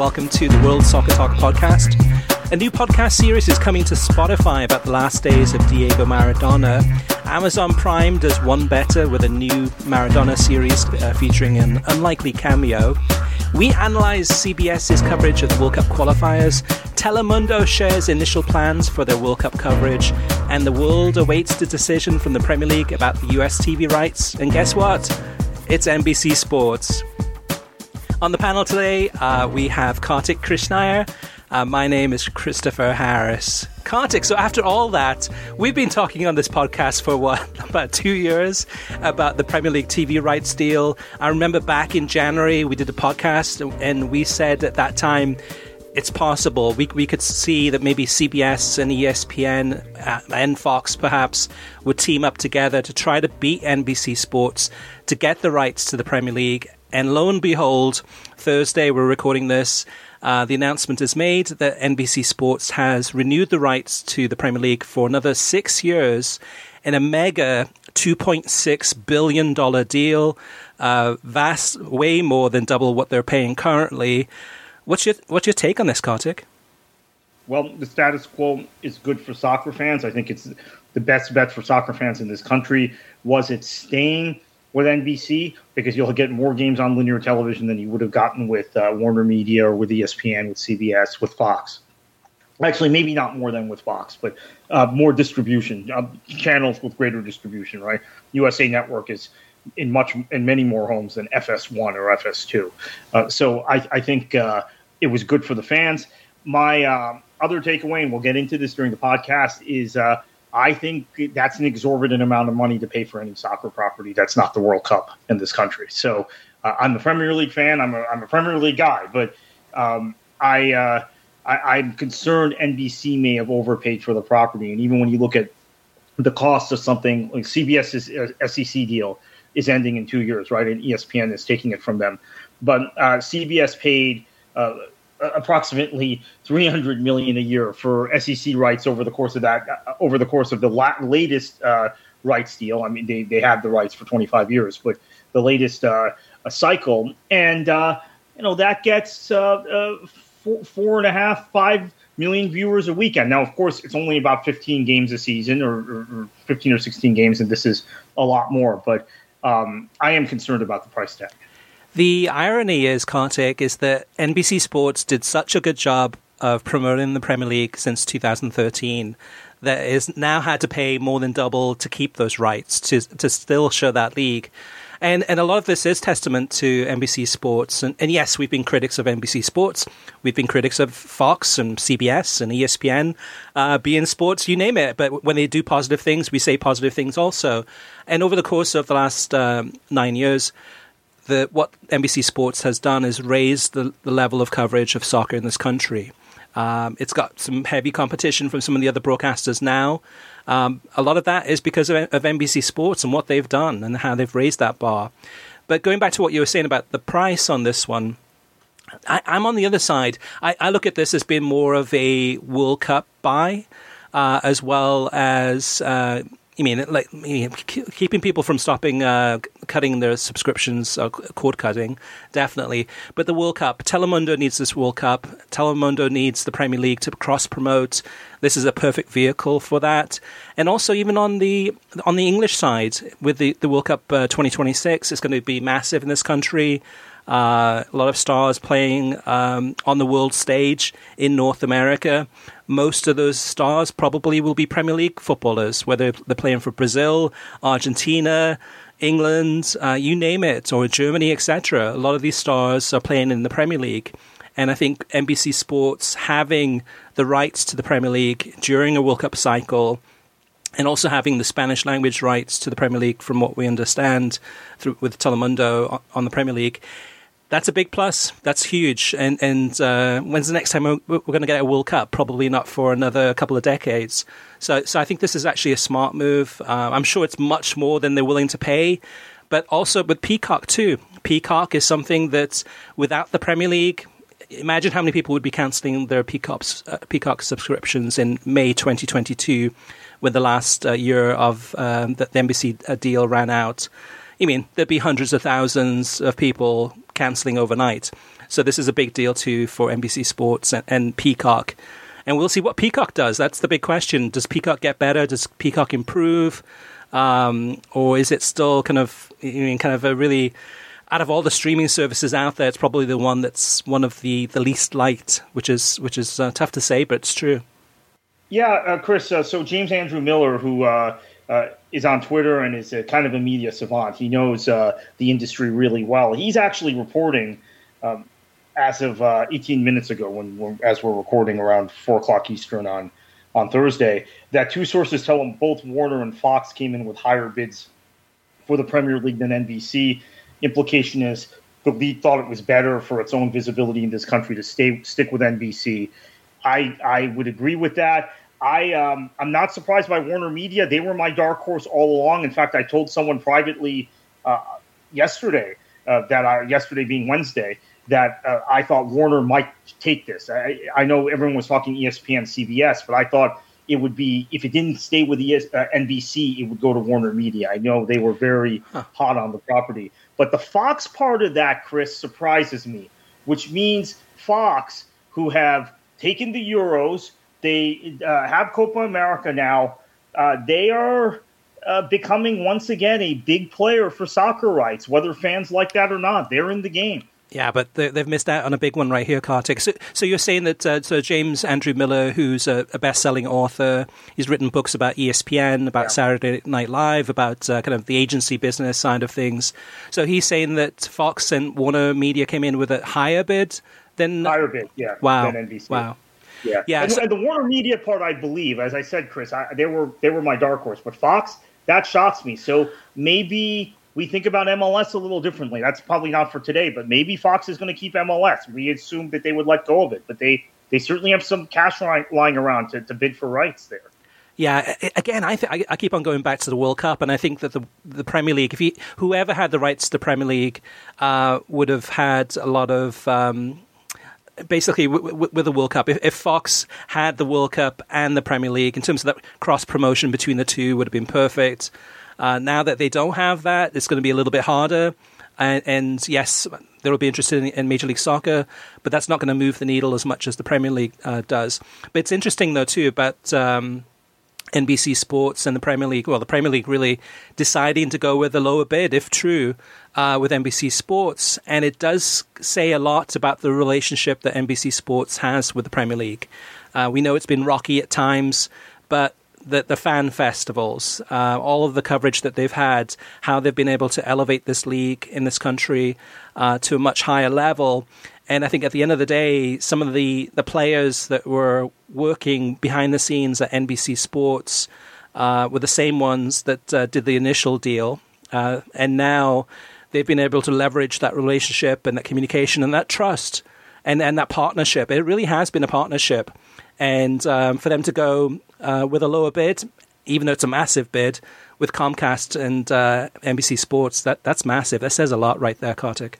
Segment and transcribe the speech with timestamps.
[0.00, 1.92] Welcome to the World Soccer Talk podcast.
[2.52, 6.82] A new podcast series is coming to Spotify about the last days of Diego Maradona.
[7.26, 12.94] Amazon Prime does one better with a new Maradona series uh, featuring an unlikely cameo.
[13.54, 16.62] We analyze CBS's coverage of the World Cup qualifiers.
[16.94, 20.12] Telemundo shares initial plans for their World Cup coverage,
[20.48, 24.34] and the world awaits the decision from the Premier League about the US TV rights.
[24.34, 25.10] And guess what?
[25.68, 27.02] It's NBC Sports.
[28.22, 31.10] On the panel today, uh, we have Kartik Krishnaiyer.
[31.50, 33.66] Uh, my name is Christopher Harris.
[33.84, 35.26] Kartik, so after all that,
[35.56, 38.66] we've been talking on this podcast for what, about two years
[39.00, 40.98] about the Premier League TV rights deal.
[41.18, 45.38] I remember back in January, we did a podcast and we said at that time,
[45.94, 46.74] it's possible.
[46.74, 51.48] We, we could see that maybe CBS and ESPN uh, and Fox perhaps
[51.84, 54.68] would team up together to try to beat NBC Sports
[55.06, 58.02] to get the rights to the Premier League and lo and behold,
[58.36, 59.86] Thursday, we're recording this.
[60.22, 64.60] Uh, the announcement is made that NBC Sports has renewed the rights to the Premier
[64.60, 66.38] League for another six years
[66.84, 70.38] in a mega $2.6 billion deal,
[70.78, 74.28] uh, vast, way more than double what they're paying currently.
[74.84, 76.44] What's your, what's your take on this, Kartik?
[77.46, 80.04] Well, the status quo is good for soccer fans.
[80.04, 80.48] I think it's
[80.92, 82.94] the best bet for soccer fans in this country.
[83.24, 84.40] Was it staying?
[84.72, 88.48] With NBC because you'll get more games on linear television than you would have gotten
[88.48, 91.80] with uh, Warner Media or with ESPN, with CBS, with Fox.
[92.62, 94.36] Actually, maybe not more than with Fox, but
[94.68, 97.82] uh, more distribution uh, channels with greater distribution.
[97.82, 98.00] Right?
[98.32, 99.30] USA Network is
[99.76, 102.70] in much in many more homes than FS1 or FS2.
[103.14, 104.62] Uh, so I, I think uh,
[105.00, 106.06] it was good for the fans.
[106.44, 109.96] My uh, other takeaway, and we'll get into this during the podcast, is
[110.52, 114.36] I think that's an exorbitant amount of money to pay for any soccer property that's
[114.36, 115.86] not the World Cup in this country.
[115.90, 116.28] So
[116.64, 117.80] uh, I'm a Premier League fan.
[117.80, 119.34] I'm a, I'm a Premier League guy, but
[119.74, 121.04] um, I, uh,
[121.46, 124.72] I am concerned NBC may have overpaid for the property.
[124.72, 125.50] And even when you look at
[126.16, 129.18] the cost of something like CBS's uh, SEC deal
[129.54, 130.66] is ending in two years, right?
[130.66, 132.18] And ESPN is taking it from them,
[132.62, 134.24] but uh, CBS paid
[134.54, 134.76] uh,
[135.20, 140.18] approximately 300 million a year for SEC rights over the course of that uh, over
[140.18, 141.90] the course of the la- latest uh,
[142.24, 142.82] rights deal.
[142.82, 144.96] I mean, they they had the rights for 25 years, but
[145.32, 146.10] the latest uh,
[146.48, 148.00] cycle, and uh,
[148.36, 152.94] you know that gets uh, uh, four, four and a half, five million viewers a
[152.94, 153.30] weekend.
[153.30, 156.78] Now, of course, it's only about 15 games a season, or, or, or 15 or
[156.78, 157.84] 16 games, and this is
[158.16, 158.82] a lot more.
[158.84, 159.08] But
[159.42, 161.30] um, I am concerned about the price tag.
[161.94, 167.14] The irony is, Kartik, is that NBC Sports did such a good job of promoting
[167.14, 169.16] the Premier League since 2013
[169.62, 173.28] that is now had to pay more than double to keep those rights to to
[173.28, 174.50] still show that league.
[175.02, 177.82] And and a lot of this is testament to NBC Sports.
[177.82, 179.86] And, and yes, we've been critics of NBC Sports.
[180.22, 183.14] We've been critics of Fox and CBS and ESPN,
[183.56, 184.96] uh, beIN Sports, you name it.
[184.96, 187.64] But when they do positive things, we say positive things also.
[188.06, 190.52] And over the course of the last um, nine years,
[191.26, 195.36] the, what NBC Sports has done is raise the, the level of coverage of soccer
[195.36, 196.12] in this country.
[196.56, 200.00] Um, it's got some heavy competition from some of the other broadcasters now.
[200.46, 203.84] Um, a lot of that is because of, of, NBC Sports and what they've done
[203.84, 205.12] and how they've raised that bar.
[205.68, 208.16] But going back to what you were saying about the price on this one,
[209.06, 210.18] I, am on the other side.
[210.42, 213.66] I, I, look at this as being more of a World Cup buy,
[214.12, 216.24] uh, as well as uh,
[216.56, 219.38] you mean like you know, keeping people from stopping uh,
[219.70, 221.96] cutting their subscriptions, uh, cord cutting,
[222.32, 222.86] definitely.
[223.14, 225.26] But the World Cup, Telemundo needs this World Cup.
[225.50, 228.02] Telemundo needs the Premier League to cross promote.
[228.42, 230.20] This is a perfect vehicle for that.
[230.56, 231.74] And also, even on the
[232.04, 235.60] on the English side, with the the World Cup uh, 2026, it's going to be
[235.60, 236.82] massive in this country.
[237.28, 242.26] Uh, a lot of stars playing um, on the world stage in North America.
[242.66, 247.32] Most of those stars probably will be Premier League footballers, whether they're playing for Brazil,
[247.62, 248.58] Argentina,
[249.00, 251.92] England, uh, you name it, or Germany, etc.
[251.92, 254.12] A lot of these stars are playing in the Premier League.
[254.56, 256.82] And I think NBC Sports having
[257.14, 260.00] the rights to the Premier League during a World Cup cycle
[260.76, 264.38] and also having the Spanish language rights to the Premier League, from what we understand
[264.78, 266.80] through, with Telemundo on the Premier League,
[267.48, 268.30] that's a big plus.
[268.42, 269.14] That's huge.
[269.18, 272.12] And and uh, when's the next time we're, we're going to get a World Cup?
[272.12, 274.24] Probably not for another couple of decades.
[274.60, 276.62] So so I think this is actually a smart move.
[276.64, 279.00] Uh, I'm sure it's much more than they're willing to pay,
[279.48, 280.98] but also with Peacock too.
[281.24, 282.62] Peacock is something that
[282.96, 284.06] without the Premier League.
[284.50, 289.72] Imagine how many people would be cancelling their Peacock's, uh, Peacock subscriptions in May 2022
[290.18, 293.88] when the last uh, year of um, the, the NBC uh, deal ran out.
[294.40, 298.10] I mean, there'd be hundreds of thousands of people cancelling overnight.
[298.48, 301.76] So this is a big deal too for NBC Sports and, and Peacock.
[302.30, 303.36] And we'll see what Peacock does.
[303.36, 304.30] That's the big question.
[304.30, 305.26] Does Peacock get better?
[305.26, 306.62] Does Peacock improve?
[307.12, 310.52] Um, or is it still kind of, I mean, kind of a really,
[311.10, 314.20] out of all the streaming services out there, it's probably the one that's one of
[314.20, 317.62] the, the least liked, which is which is uh, tough to say, but it's true.
[318.48, 319.32] Yeah, uh, Chris.
[319.32, 321.18] Uh, so James Andrew Miller, who uh,
[321.48, 324.14] uh, is on Twitter and is kind of a media savant.
[324.14, 326.32] He knows uh, the industry really well.
[326.32, 327.58] He's actually reporting
[328.04, 328.24] um,
[328.76, 332.86] as of uh, 18 minutes ago, when, when, as we're recording around four o'clock Eastern
[332.86, 333.10] on
[333.52, 337.48] on Thursday, that two sources tell him both Warner and Fox came in with higher
[337.48, 337.88] bids
[338.66, 340.22] for the Premier League than NBC.
[340.62, 341.48] Implication is
[341.82, 345.02] the league thought it was better for its own visibility in this country to stay
[345.02, 346.10] stick with NBC.
[346.64, 348.34] I I would agree with that.
[348.60, 350.86] I um, I'm not surprised by Warner Media.
[350.86, 352.44] They were my dark horse all along.
[352.44, 354.08] In fact, I told someone privately
[354.44, 354.60] uh,
[355.12, 355.74] yesterday
[356.06, 357.78] uh, that I yesterday being Wednesday
[358.10, 359.68] that uh, I thought Warner might
[359.98, 360.50] take this.
[360.50, 364.64] I, I, know everyone was talking ESPN, CBS, but I thought it would be if
[364.64, 367.70] it didn't stay with ES, uh, NBC, it would go to Warner Media.
[367.72, 369.04] I know they were very huh.
[369.14, 373.10] hot on the property, but the Fox part of that, Chris, surprises me.
[373.46, 379.98] Which means Fox, who have taken the Euros they uh, have Copa America now.
[380.34, 381.42] Uh, they are
[381.86, 386.18] uh, becoming once again a big player for soccer rights, whether fans like that or
[386.18, 386.50] not.
[386.50, 387.28] They're in the game.
[387.52, 389.80] Yeah, but they, have missed out on a big one right here, Kartik.
[389.80, 394.06] So, so you're saying that uh, so James Andrew Miller, who's a, a, best-selling author,
[394.36, 396.08] he's written books about ESPN, about yeah.
[396.08, 399.72] Saturday Night Live, about uh, kind of the agency business side of things.
[400.10, 403.80] So he's saying that Fox and Warner Media came in with a higher bid
[404.16, 405.90] than higher bid, yeah, wow, than NBC.
[405.90, 406.16] Wow.
[406.62, 407.02] Yeah, yeah.
[407.02, 409.86] And, so, and, the Warner Media part, I believe, as I said, Chris, I, they
[409.86, 411.56] were they were my dark horse, but Fox
[411.90, 412.56] that shocks me.
[412.56, 415.80] So maybe we think about MLS a little differently.
[415.80, 418.70] That's probably not for today, but maybe Fox is going to keep MLS.
[418.70, 421.66] We assumed that they would let go of it, but they they certainly have some
[421.66, 424.02] cash lying, around to, to bid for rights there.
[424.56, 427.38] Yeah, again, I, th- I keep on going back to the World Cup, and I
[427.38, 430.82] think that the the Premier League, if whoever had the rights to the Premier League,
[431.20, 433.80] uh, would have had a lot of um,
[434.68, 438.36] basically w- w- with the World Cup, if, if, Fox had the World Cup and
[438.36, 441.24] the Premier League, in terms of that cross promotion between the two, would have been
[441.24, 441.90] perfect.
[442.40, 445.14] Uh, now that they don't have that, it's going to be a little bit harder.
[445.58, 446.66] And, and yes,
[447.02, 448.66] they will be interested in, in, Major League Soccer,
[449.02, 451.42] but that's not going to move the needle as much as the Premier League uh,
[451.46, 451.80] does.
[452.14, 454.04] But it's interesting though too about um,
[454.72, 456.28] NBC Sports and the Premier League.
[456.28, 457.20] Well, the Premier League really
[457.56, 459.74] deciding to go with a lower bid, if true,
[460.14, 461.58] uh, with NBC Sports.
[461.66, 465.90] And it does say a lot about the relationship that NBC Sports has with the
[465.90, 466.48] Premier League.
[466.94, 468.70] Uh, we know it's been rocky at times,
[469.08, 473.74] but the, the fan festivals, uh, all of the coverage that they've had, how they've
[473.74, 476.16] been able to elevate this league in this country
[476.56, 478.06] uh, to a much higher level.
[478.48, 481.46] And I think at the end of the day, some of the, the players that
[481.46, 484.88] were working behind the scenes at NBC Sports
[485.34, 488.20] uh, were the same ones that uh, did the initial deal.
[488.52, 489.66] Uh, and now
[490.10, 493.62] they've been able to leverage that relationship and that communication and that trust
[494.04, 495.10] and, and that partnership.
[495.10, 496.50] It really has been a partnership.
[496.98, 499.88] And um, for them to go uh, with a lower bid,
[500.26, 501.40] even though it's a massive bid,
[501.78, 505.00] with Comcast and uh, NBC Sports, that, that's massive.
[505.00, 506.38] That says a lot right there, Kartik.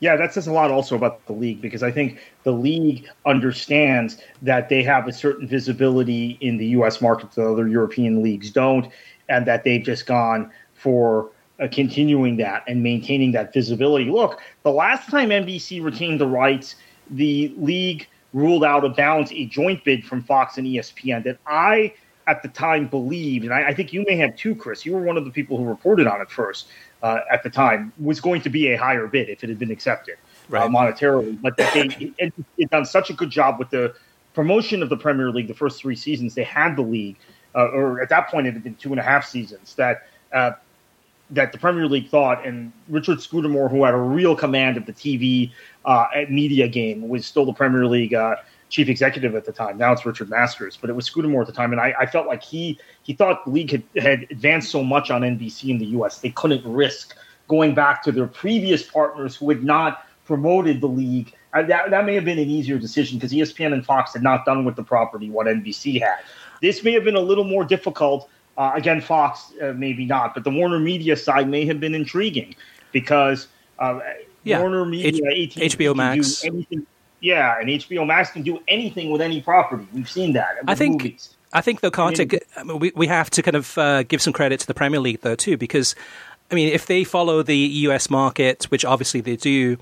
[0.00, 4.18] Yeah, that says a lot also about the league because I think the league understands
[4.42, 7.00] that they have a certain visibility in the U.S.
[7.00, 8.92] market that other European leagues don't,
[9.28, 11.30] and that they've just gone for
[11.60, 14.10] uh, continuing that and maintaining that visibility.
[14.10, 16.74] Look, the last time NBC retained the rights,
[17.10, 21.94] the league ruled out of bounds a joint bid from Fox and ESPN that I
[22.26, 24.84] at the time believed, and I, I, think you may have too, Chris.
[24.84, 26.68] You were one of the people who reported on it first
[27.02, 27.92] uh, at the time.
[27.98, 30.18] Was going to be a higher bid if it had been accepted uh,
[30.48, 30.62] right.
[30.64, 33.94] uh, monetarily, but that they it, done such a good job with the
[34.34, 36.34] promotion of the Premier League the first three seasons.
[36.34, 37.16] They had the league,
[37.54, 39.74] uh, or at that point it had been two and a half seasons.
[39.74, 40.52] That uh,
[41.30, 44.92] that the Premier League thought, and Richard Scudamore, who had a real command of the
[44.92, 45.50] TV
[45.84, 48.14] uh, media game, was still the Premier League
[48.68, 49.78] chief executive at the time.
[49.78, 52.26] Now it's Richard Masters, but it was Scudamore at the time, and I, I, felt
[52.26, 55.86] like he he thought the league had, had advanced so much on NBC in the
[55.86, 56.18] U.S.
[56.18, 57.16] they couldn't risk
[57.48, 61.32] going back to their previous partners who had not promoted the league.
[61.54, 64.44] Uh, that, that may have been an easier decision because ESPN and Fox had not
[64.44, 66.18] done with the property what NBC had.
[66.60, 68.28] This may have been a little more difficult.
[68.58, 72.54] Uh, again, Fox uh, maybe not, but the Warner Media side may have been intriguing
[72.92, 73.48] because
[73.78, 74.00] uh,
[74.44, 74.60] yeah.
[74.60, 76.86] Warner Media, H- HBO Max, anything
[77.20, 79.86] yeah, and HBO Max can do anything with any property.
[79.92, 80.56] We've seen that.
[80.66, 81.02] I think.
[81.02, 81.32] Movies.
[81.52, 84.32] I think though, Kartik, I mean, we we have to kind of uh, give some
[84.32, 85.94] credit to the Premier League though too, because
[86.50, 89.78] I mean, if they follow the US market, which obviously they do,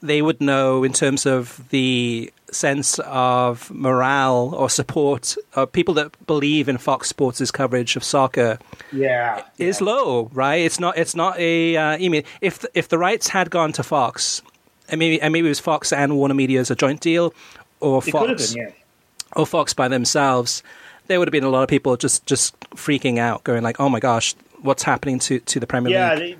[0.00, 6.26] they would know in terms of the sense of morale or support of people that
[6.26, 8.58] believe in Fox Sports' coverage of soccer.
[8.92, 9.86] Yeah, is yeah.
[9.86, 10.56] low, right?
[10.56, 10.96] It's not.
[10.96, 11.76] It's not a.
[11.76, 14.42] Uh, I mean, if if the rights had gone to Fox,
[14.88, 17.34] and maybe and maybe it was Fox and Warner Media as a joint deal,
[17.80, 18.70] or it Fox, been, yeah.
[19.36, 20.62] or Fox by themselves.
[21.06, 23.88] There would have been a lot of people just just freaking out, going like, "Oh
[23.88, 26.38] my gosh, what's happening to to the Premier yeah, League?"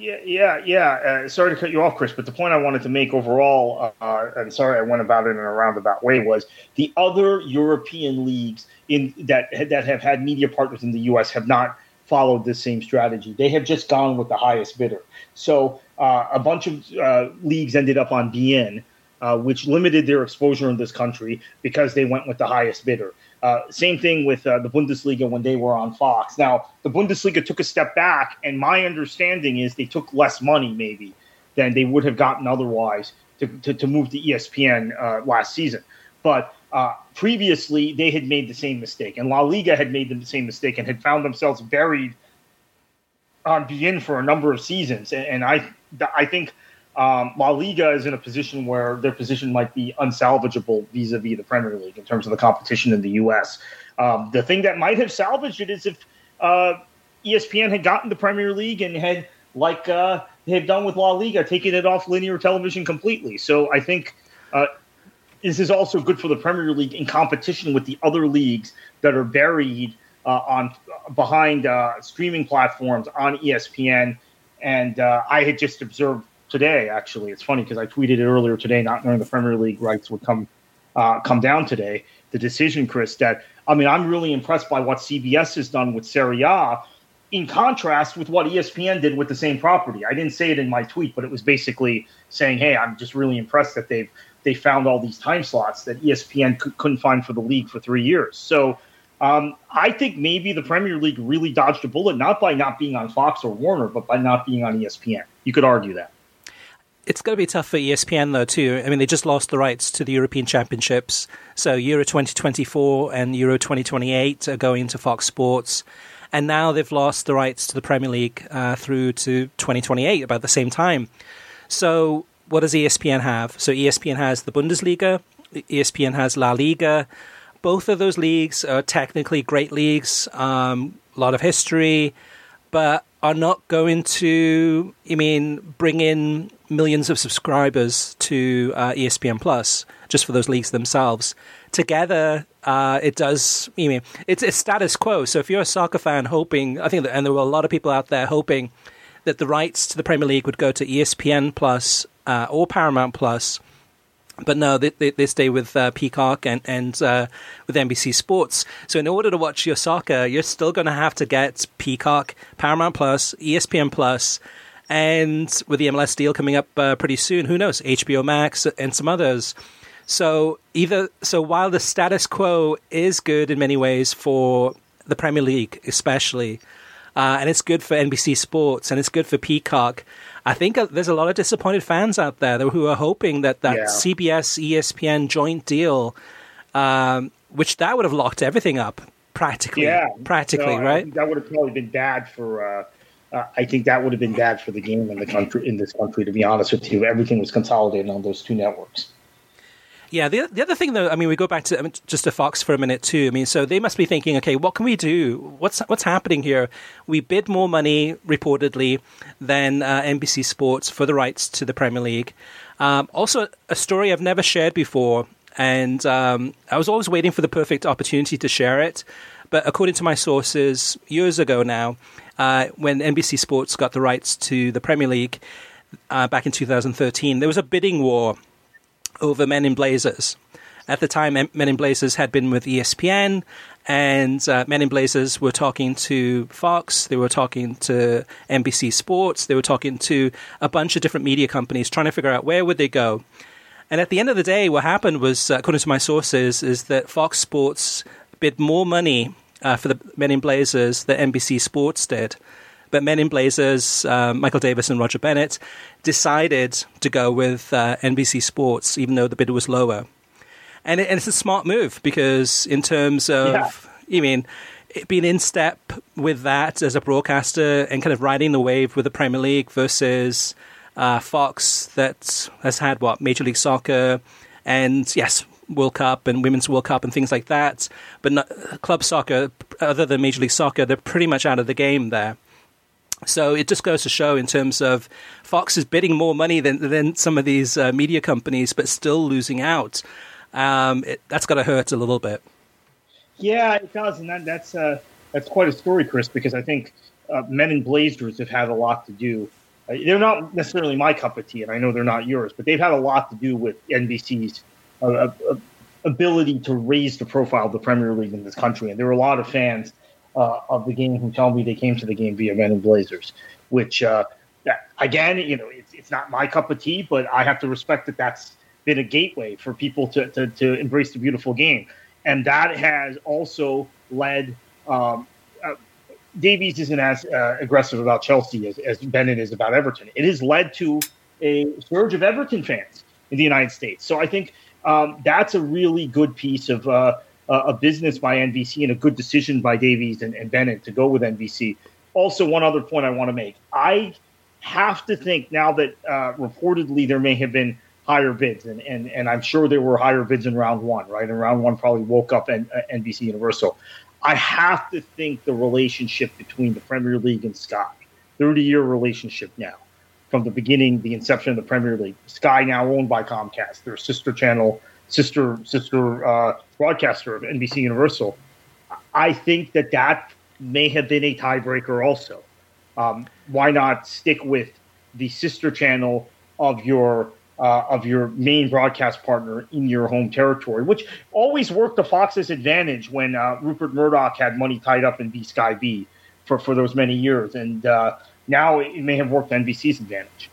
[0.00, 0.92] Yeah, yeah, yeah.
[1.24, 3.92] Uh, sorry to cut you off, Chris, but the point I wanted to make overall,
[4.00, 8.24] uh, and sorry I went about it in a roundabout way, was the other European
[8.24, 11.30] leagues in that that have had media partners in the U.S.
[11.32, 13.34] have not followed this same strategy.
[13.34, 15.02] They have just gone with the highest bidder.
[15.34, 18.82] So uh, a bunch of uh, leagues ended up on beIN,
[19.20, 23.12] uh, which limited their exposure in this country because they went with the highest bidder.
[23.42, 26.36] Uh, same thing with uh, the Bundesliga when they were on Fox.
[26.36, 30.72] Now, the Bundesliga took a step back, and my understanding is they took less money,
[30.72, 31.14] maybe,
[31.54, 35.82] than they would have gotten otherwise to, to, to move to ESPN uh, last season.
[36.22, 36.54] But
[37.14, 40.76] previously, they had made the same mistake, and La Liga had made the same mistake
[40.76, 42.14] and had found themselves buried
[43.46, 45.12] on beIN for a number of seasons.
[45.12, 45.66] And, and I
[46.14, 46.52] I think
[46.96, 51.44] um, La Liga is in a position where their position might be unsalvageable vis-a-vis the
[51.44, 53.58] Premier League in terms of the competition in the U.S.
[53.98, 55.98] Um, the thing that might have salvaged it is if
[56.40, 56.74] uh,
[57.24, 61.44] ESPN had gotten the Premier League and had, like uh, they've done with La Liga,
[61.44, 63.38] taken it off linear television completely.
[63.38, 64.14] So I think
[64.52, 64.66] uh,
[65.42, 69.14] this is also good for the Premier League in competition with the other leagues that
[69.14, 69.94] are buried
[70.26, 70.74] uh, on
[71.14, 74.18] behind uh, streaming platforms on ESPN
[74.62, 78.56] and uh, I had just observed today, actually, it's funny because I tweeted it earlier
[78.56, 80.46] today, not knowing the Premier League rights would come
[80.96, 82.04] uh, come down today.
[82.32, 86.04] The decision, Chris, that I mean, I'm really impressed by what CBS has done with
[86.04, 86.78] Serie A,
[87.32, 90.04] in contrast with what ESPN did with the same property.
[90.04, 93.14] I didn't say it in my tweet, but it was basically saying, "Hey, I'm just
[93.14, 94.10] really impressed that they've
[94.42, 97.78] they found all these time slots that ESPN c- couldn't find for the league for
[97.80, 98.78] three years." So
[99.20, 102.96] um, I think maybe the Premier League really dodged a bullet, not by not being
[102.96, 105.24] on Fox or Warner, but by not being on ESPN.
[105.44, 106.10] You could argue that.
[107.10, 108.80] It's going to be tough for ESPN, though, too.
[108.86, 111.26] I mean, they just lost the rights to the European Championships.
[111.56, 115.82] So Euro 2024 and Euro 2028 are going to Fox Sports.
[116.32, 120.42] And now they've lost the rights to the Premier League uh, through to 2028, about
[120.42, 121.08] the same time.
[121.66, 123.60] So what does ESPN have?
[123.60, 125.20] So ESPN has the Bundesliga,
[125.52, 127.08] ESPN has La Liga,
[127.60, 132.14] both of those leagues are technically great leagues, um, a lot of history,
[132.70, 139.40] but are not going to, I mean, bring in millions of subscribers to uh, ESPN
[139.40, 141.34] Plus just for those leagues themselves.
[141.72, 143.70] Together, uh, it does.
[143.78, 145.24] I mean, it's, it's status quo.
[145.24, 147.64] So if you're a soccer fan, hoping, I think, that, and there were a lot
[147.64, 148.70] of people out there hoping
[149.24, 153.14] that the rights to the Premier League would go to ESPN Plus uh, or Paramount
[153.14, 153.60] Plus
[154.44, 157.26] but no, they, they, they stay with uh, Peacock and, and uh,
[157.66, 158.64] with NBC Sports.
[158.86, 162.34] So in order to watch your soccer, you're still going to have to get Peacock,
[162.56, 164.40] Paramount Plus, ESPN Plus,
[164.90, 168.92] and with the MLS deal coming up uh, pretty soon, who knows, HBO Max and
[168.92, 169.54] some others.
[170.04, 174.74] So either so while the status quo is good in many ways for
[175.06, 176.58] the Premier League, especially,
[177.14, 180.04] uh, and it's good for NBC Sports and it's good for Peacock.
[180.44, 183.60] I think uh, there's a lot of disappointed fans out there who are hoping that
[183.60, 183.84] that yeah.
[183.84, 186.16] CBS ESPN joint deal,
[186.74, 189.00] um, which that would have locked everything up
[189.34, 189.84] practically.
[189.84, 191.14] Yeah, practically, no, right?
[191.14, 192.80] That would have probably been bad for.
[192.80, 192.84] Uh,
[193.32, 195.76] uh, I think that would have been bad for the game in the country in
[195.76, 196.24] this country.
[196.24, 199.08] To be honest with you, everything was consolidated on those two networks.
[200.10, 202.24] Yeah, the the other thing though, I mean, we go back to I mean, just
[202.24, 203.28] to Fox for a minute too.
[203.28, 205.54] I mean, so they must be thinking, okay, what can we do?
[205.58, 206.68] What's what's happening here?
[207.06, 209.00] We bid more money reportedly
[209.40, 212.34] than uh, NBC Sports for the rights to the Premier League.
[212.80, 217.42] Um, also, a story I've never shared before, and um, I was always waiting for
[217.42, 219.04] the perfect opportunity to share it.
[219.50, 221.96] But according to my sources, years ago now,
[222.38, 225.40] uh, when NBC Sports got the rights to the Premier League
[226.08, 228.36] uh, back in 2013, there was a bidding war
[229.20, 230.36] over Men in Blazers.
[230.88, 233.42] At the time, Men in Blazers had been with ESPN,
[233.86, 239.46] and uh, Men in Blazers were talking to Fox, they were talking to NBC Sports,
[239.46, 240.30] they were talking to
[240.60, 243.22] a bunch of different media companies, trying to figure out where would they go.
[243.90, 246.62] And at the end of the day, what happened was, uh, according to my sources,
[246.62, 248.04] is that Fox Sports
[248.40, 252.36] bid more money uh, for the Men in Blazers than NBC Sports did.
[252.90, 255.58] But Men in Blazers, uh, Michael Davies and Roger Bennett,
[256.02, 260.06] decided to go with uh, NBC Sports, even though the bid was lower.
[260.84, 263.70] And, it, and, it's a smart move because, in terms of, yeah.
[264.08, 264.46] you mean,
[265.06, 265.78] being in step
[266.16, 269.70] with that as a broadcaster and kind of riding the wave with the Premier League
[269.70, 270.54] versus
[270.96, 274.20] uh, Fox that has had what Major League Soccer
[274.64, 277.88] and yes, World Cup and Women's World Cup and things like that.
[278.22, 278.48] But not,
[278.82, 279.50] club soccer,
[279.80, 282.36] other than Major League Soccer, they're pretty much out of the game there.
[283.26, 285.08] So it just goes to show in terms of
[285.42, 289.26] Fox is bidding more money than than some of these uh, media companies, but still
[289.26, 290.02] losing out.
[290.54, 292.42] Um, it, that's got to hurt a little bit.
[293.38, 295.00] Yeah, it does, and that, that's uh,
[295.32, 296.28] that's quite a story, Chris.
[296.28, 296.92] Because I think
[297.30, 299.50] uh, Men in Blazers have had a lot to do.
[299.88, 302.64] Uh, they're not necessarily my cup of tea, and I know they're not yours, but
[302.64, 304.62] they've had a lot to do with NBC's
[306.04, 308.90] ability to raise the profile of the Premier League in this country.
[308.90, 309.92] And there were a lot of fans
[310.36, 312.80] uh, of the game who tell me they came to the game via Men in
[312.80, 313.32] Blazers,
[313.68, 314.24] which uh,
[314.98, 318.06] again, you know, it's, it's not my cup of tea, but I have to respect
[318.06, 318.52] that that's
[318.84, 321.86] been a gateway for people to, to, to embrace the beautiful game.
[322.24, 324.56] And that has also led.
[324.86, 325.26] Um,
[325.64, 325.74] uh,
[326.38, 330.10] Davies isn't as uh, aggressive about Chelsea as, as Bennett is about Everton.
[330.14, 331.00] It has led to
[331.42, 334.04] a surge of Everton fans in the United States.
[334.04, 334.52] So I think
[334.84, 339.16] um, that's a really good piece of uh, a business by NBC and a good
[339.16, 341.76] decision by Davies and, and Bennett to go with NBC.
[342.14, 344.14] Also, one other point I want to make: I
[344.60, 349.10] have to think now that uh, reportedly there may have been higher bids, and, and
[349.10, 351.28] and I'm sure there were higher bids in round one, right?
[351.28, 353.76] And round one probably woke up N- uh, NBC Universal.
[354.22, 357.90] I have to think the relationship between the Premier League and Sky,
[358.38, 359.76] 30 year relationship now,
[360.30, 362.14] from the beginning, the inception of the Premier League.
[362.26, 368.36] Sky now owned by Comcast, their sister channel, sister sister uh, broadcaster of NBC Universal.
[369.12, 372.04] I think that that may have been a tiebreaker.
[372.06, 372.42] Also,
[372.96, 374.70] um, why not stick with
[375.14, 380.82] the sister channel of your uh, of your main broadcast partner in your home territory,
[380.82, 385.30] which always worked to Fox's advantage when uh, Rupert Murdoch had money tied up in
[385.30, 386.06] BSkyB
[386.46, 387.54] for, for those many years.
[387.54, 388.16] And uh,
[388.50, 390.50] now it may have worked to NBC's advantage.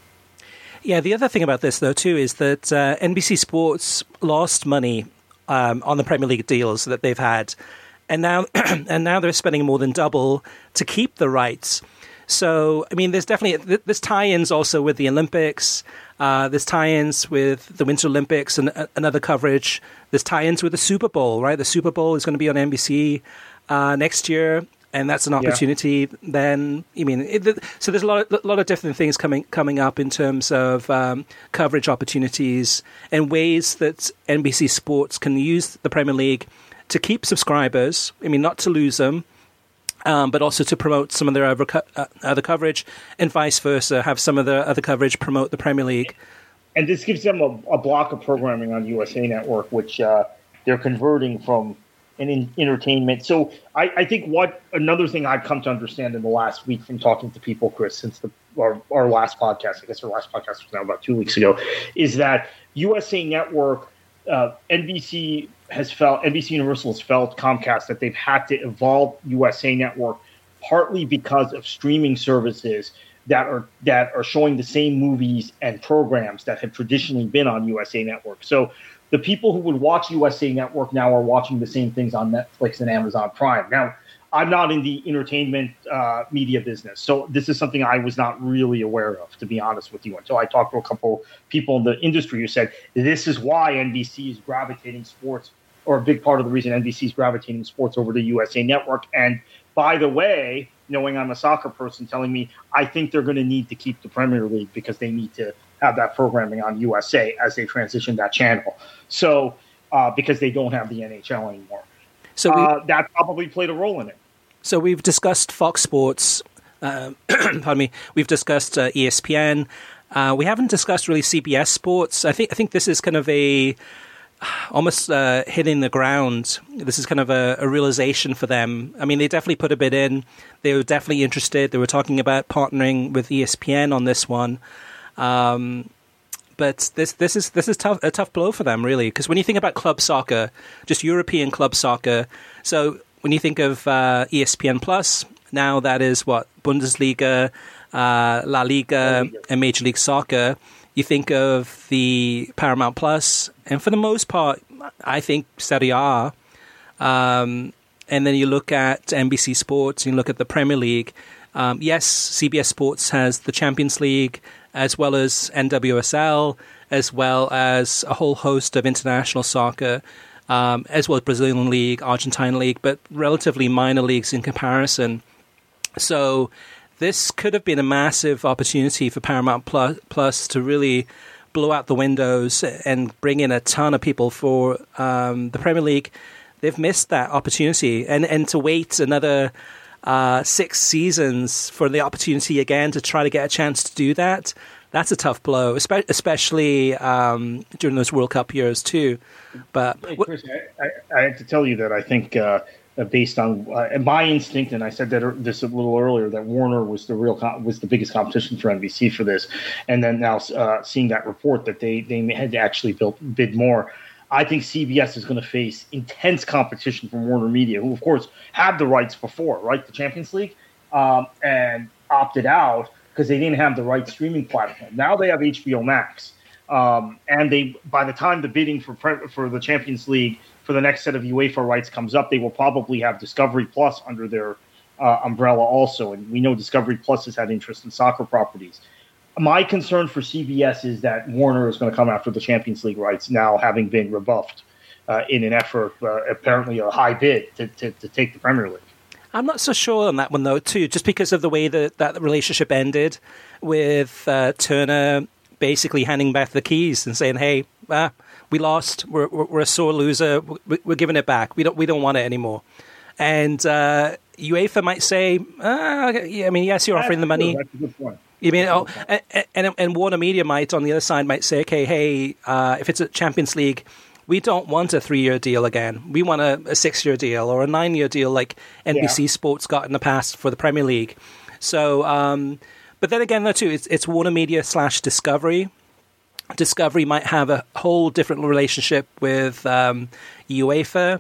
[0.84, 5.06] Yeah, the other thing about this, though, too, is that uh, NBC Sports lost money
[5.50, 7.56] um, on the Premier League deals that they've had,
[8.08, 11.82] and now and now they're spending more than double to keep the rights.
[12.30, 15.84] So, I mean, there's definitely this tie-ins also with the Olympics.
[16.20, 19.82] Uh, there's tie-ins with the Winter Olympics and uh, another coverage.
[20.12, 21.58] There's tie-ins with the Super Bowl, right?
[21.58, 23.22] The Super Bowl is going to be on NBC
[23.70, 26.00] uh, next year and that's an opportunity.
[26.00, 26.18] Yeah.
[26.24, 29.80] Then I mean, it, so there's a lot, of, lot of different things coming coming
[29.80, 35.90] up in terms of um, coverage opportunities and ways that NBC Sports can use the
[35.90, 36.48] Premier League
[36.90, 38.12] to keep subscribers.
[38.24, 39.24] I mean, not to lose them.
[40.06, 42.86] Um, but also to promote some of their other, co- uh, other coverage,
[43.20, 46.16] and vice versa, have some of their other coverage promote the Premier League.
[46.78, 50.24] And this gives them a, a block of programming on USA Network, which uh,
[50.66, 51.76] they're converting from
[52.20, 53.26] and in entertainment.
[53.26, 56.84] So I, I, think what another thing I've come to understand in the last week
[56.84, 60.32] from talking to people, Chris, since the our, our last podcast, I guess our last
[60.32, 61.58] podcast was now about two weeks ago,
[61.96, 63.92] is that USA Network,
[64.30, 69.76] uh, NBC has felt, NBC Universal has felt Comcast that they've had to evolve USA
[69.76, 70.18] Network
[70.62, 72.92] partly because of streaming services
[73.28, 77.68] that are that are showing the same movies and programs that have traditionally been on
[77.68, 78.44] USA Network.
[78.44, 78.72] So
[79.10, 82.82] the people who would watch USA Network now are watching the same things on Netflix
[82.82, 83.70] and Amazon Prime.
[83.70, 83.96] Now,
[84.34, 88.42] I'm not in the entertainment uh, media business, so this is something I was not
[88.42, 91.78] really aware of, to be honest with you, until I talked to a couple people
[91.78, 95.52] in the industry who said this is why NBC is gravitating sports,
[95.86, 99.06] or a big part of the reason NBC is gravitating sports over to USA Network.
[99.14, 99.40] And
[99.76, 103.44] by the way, knowing I'm a soccer person, telling me I think they're going to
[103.44, 107.36] need to keep the Premier League because they need to have that programming on USA
[107.44, 108.78] as they transition that channel.
[109.10, 109.56] So
[109.92, 111.84] uh, because they don't have the NHL anymore.
[112.36, 114.18] So we, uh, that probably played a role in it.
[114.62, 116.42] So we've discussed Fox Sports.
[116.82, 117.92] Uh, pardon me.
[118.16, 119.68] We've discussed uh, ESPN.
[120.12, 122.26] Uh, we haven't discussed really CBS Sports.
[122.26, 123.76] I think I think this is kind of a
[124.72, 126.60] almost uh, hitting the ground.
[126.76, 128.94] This is kind of a, a, realization for them.
[129.00, 130.24] I mean, they definitely put a bit in.
[130.62, 131.72] They were definitely interested.
[131.72, 134.60] They were talking about partnering with ESPN on this one.
[135.18, 135.90] Um,
[136.58, 139.38] but this this is this is tough a tough blow for them really because when
[139.38, 140.52] you think about club soccer,
[140.86, 142.28] just European club soccer.
[142.64, 147.52] So when you think of uh, ESPN Plus, now that is what Bundesliga,
[147.94, 150.58] uh, La Liga, and Major League Soccer.
[150.98, 154.64] You think of the Paramount Plus, and for the most part,
[155.04, 156.34] I think Serie A.
[157.00, 157.72] Um,
[158.10, 161.14] and then you look at NBC Sports, you look at the Premier League.
[161.54, 164.42] Um, yes, CBS Sports has the Champions League
[164.74, 166.58] as well as NWSL,
[166.90, 170.02] as well as a whole host of international soccer,
[170.50, 175.22] um, as well as Brazilian League, Argentine League, but relatively minor leagues in comparison.
[175.96, 176.50] So
[177.00, 181.08] this could have been a massive opportunity for Paramount Plus, Plus to really
[181.54, 185.82] blow out the windows and bring in a ton of people for um, the Premier
[185.82, 186.12] League.
[186.62, 189.52] They've missed that opportunity, and and to wait another
[190.04, 194.14] uh, six seasons for the opportunity again to try to get a chance to do
[194.16, 194.54] that.
[194.92, 199.20] That's a tough blow, especially um, during those World Cup years too.
[199.74, 202.62] But hey, Chris, I, I, I, have to tell you that I think uh,
[203.06, 206.84] based on uh, my instinct, and I said that this a little earlier, that Warner
[206.84, 209.48] was the real was the biggest competition for NBC for this,
[209.88, 213.94] and then now uh, seeing that report that they they had actually built bid more.
[214.30, 218.28] I think CBS is going to face intense competition from Warner Media, who, of course,
[218.52, 219.86] had the rights before, right?
[219.86, 220.54] The Champions League,
[220.92, 224.96] um, and opted out because they didn't have the right streaming platform.
[224.96, 226.34] Now they have HBO Max,
[226.70, 228.96] um, and they by the time the bidding for
[229.30, 232.52] for the Champions League for the next set of UEFA rights comes up, they will
[232.52, 234.56] probably have Discovery Plus under their
[235.00, 236.14] uh, umbrella also.
[236.14, 238.82] And we know Discovery Plus has had interest in soccer properties
[239.40, 242.98] my concern for CBS is that Warner is going to come after the Champions League
[242.98, 244.64] rights now, having been rebuffed
[245.08, 248.70] uh, in an effort, uh, apparently a high bid, to, to, to, take the Premier
[248.70, 248.82] League.
[249.34, 251.98] I'm not so sure on that one though, too, just because of the way that
[251.98, 253.20] that relationship ended
[253.62, 255.28] with uh, Turner
[255.60, 258.12] basically handing back the keys and saying, "Hey, ah,
[258.50, 259.06] we lost.
[259.08, 260.42] We're, we're, we're, a sore loser.
[260.42, 261.56] We're, we're, giving it back.
[261.56, 262.62] We don't we don't want it anymore."
[263.20, 267.78] And uh, UEFA might say, ah, "I mean, yes, you're offering the money." That's a
[267.78, 269.22] good point you mean, oh, and,
[269.56, 272.90] and, and, Warner Media might, on the other side, might say, okay, hey, uh, if
[272.90, 273.84] it's a Champions League,
[274.28, 276.12] we don't want a three year deal again.
[276.12, 278.56] We want a, a six year deal or a nine year deal like
[278.86, 279.28] NBC yeah.
[279.28, 281.16] Sports got in the past for the Premier League.
[281.60, 282.60] So, um,
[283.00, 285.70] but then again, though, too, it's, it's Warner Media slash Discovery.
[286.56, 290.10] Discovery might have a whole different relationship with um,
[290.50, 291.20] UEFA,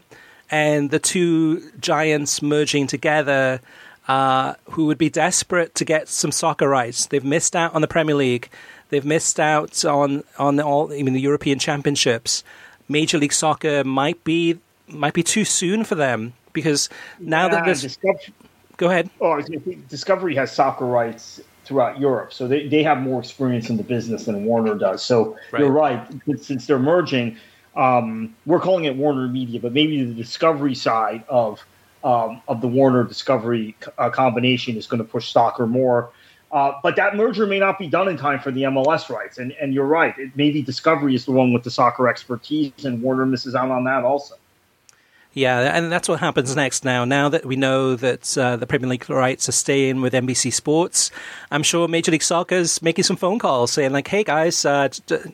[0.49, 3.59] and the two giants merging together
[4.07, 7.07] uh, who would be desperate to get some soccer rights.
[7.07, 8.49] They've missed out on the Premier League.
[8.89, 12.43] They've missed out on on all even the European Championships.
[12.87, 17.65] Major League Soccer might be might be too soon for them because now yeah, that
[17.65, 17.81] this.
[17.81, 18.33] Discovery,
[18.77, 19.09] go ahead.
[19.19, 19.41] Oh,
[19.89, 24.25] Discovery has soccer rights throughout Europe, so they, they have more experience in the business
[24.25, 25.03] than Warner does.
[25.03, 25.59] So right.
[25.59, 26.07] you're right.
[26.39, 27.37] Since they're merging,
[27.75, 31.63] um, we're calling it Warner Media, but maybe the Discovery side of
[32.03, 36.11] um, of the Warner Discovery uh, combination is going to push soccer more.
[36.51, 39.37] Uh, but that merger may not be done in time for the MLS rights.
[39.37, 40.17] And, and you're right.
[40.17, 43.83] It, maybe Discovery is the one with the soccer expertise, and Warner misses out on
[43.83, 44.35] that also.
[45.37, 47.05] Yeah, and that's what happens next now.
[47.05, 51.11] Now that we know that uh, the Premier League rights are staying with NBC Sports,
[51.51, 54.89] I'm sure Major League Soccer is making some phone calls saying, like, hey guys, uh,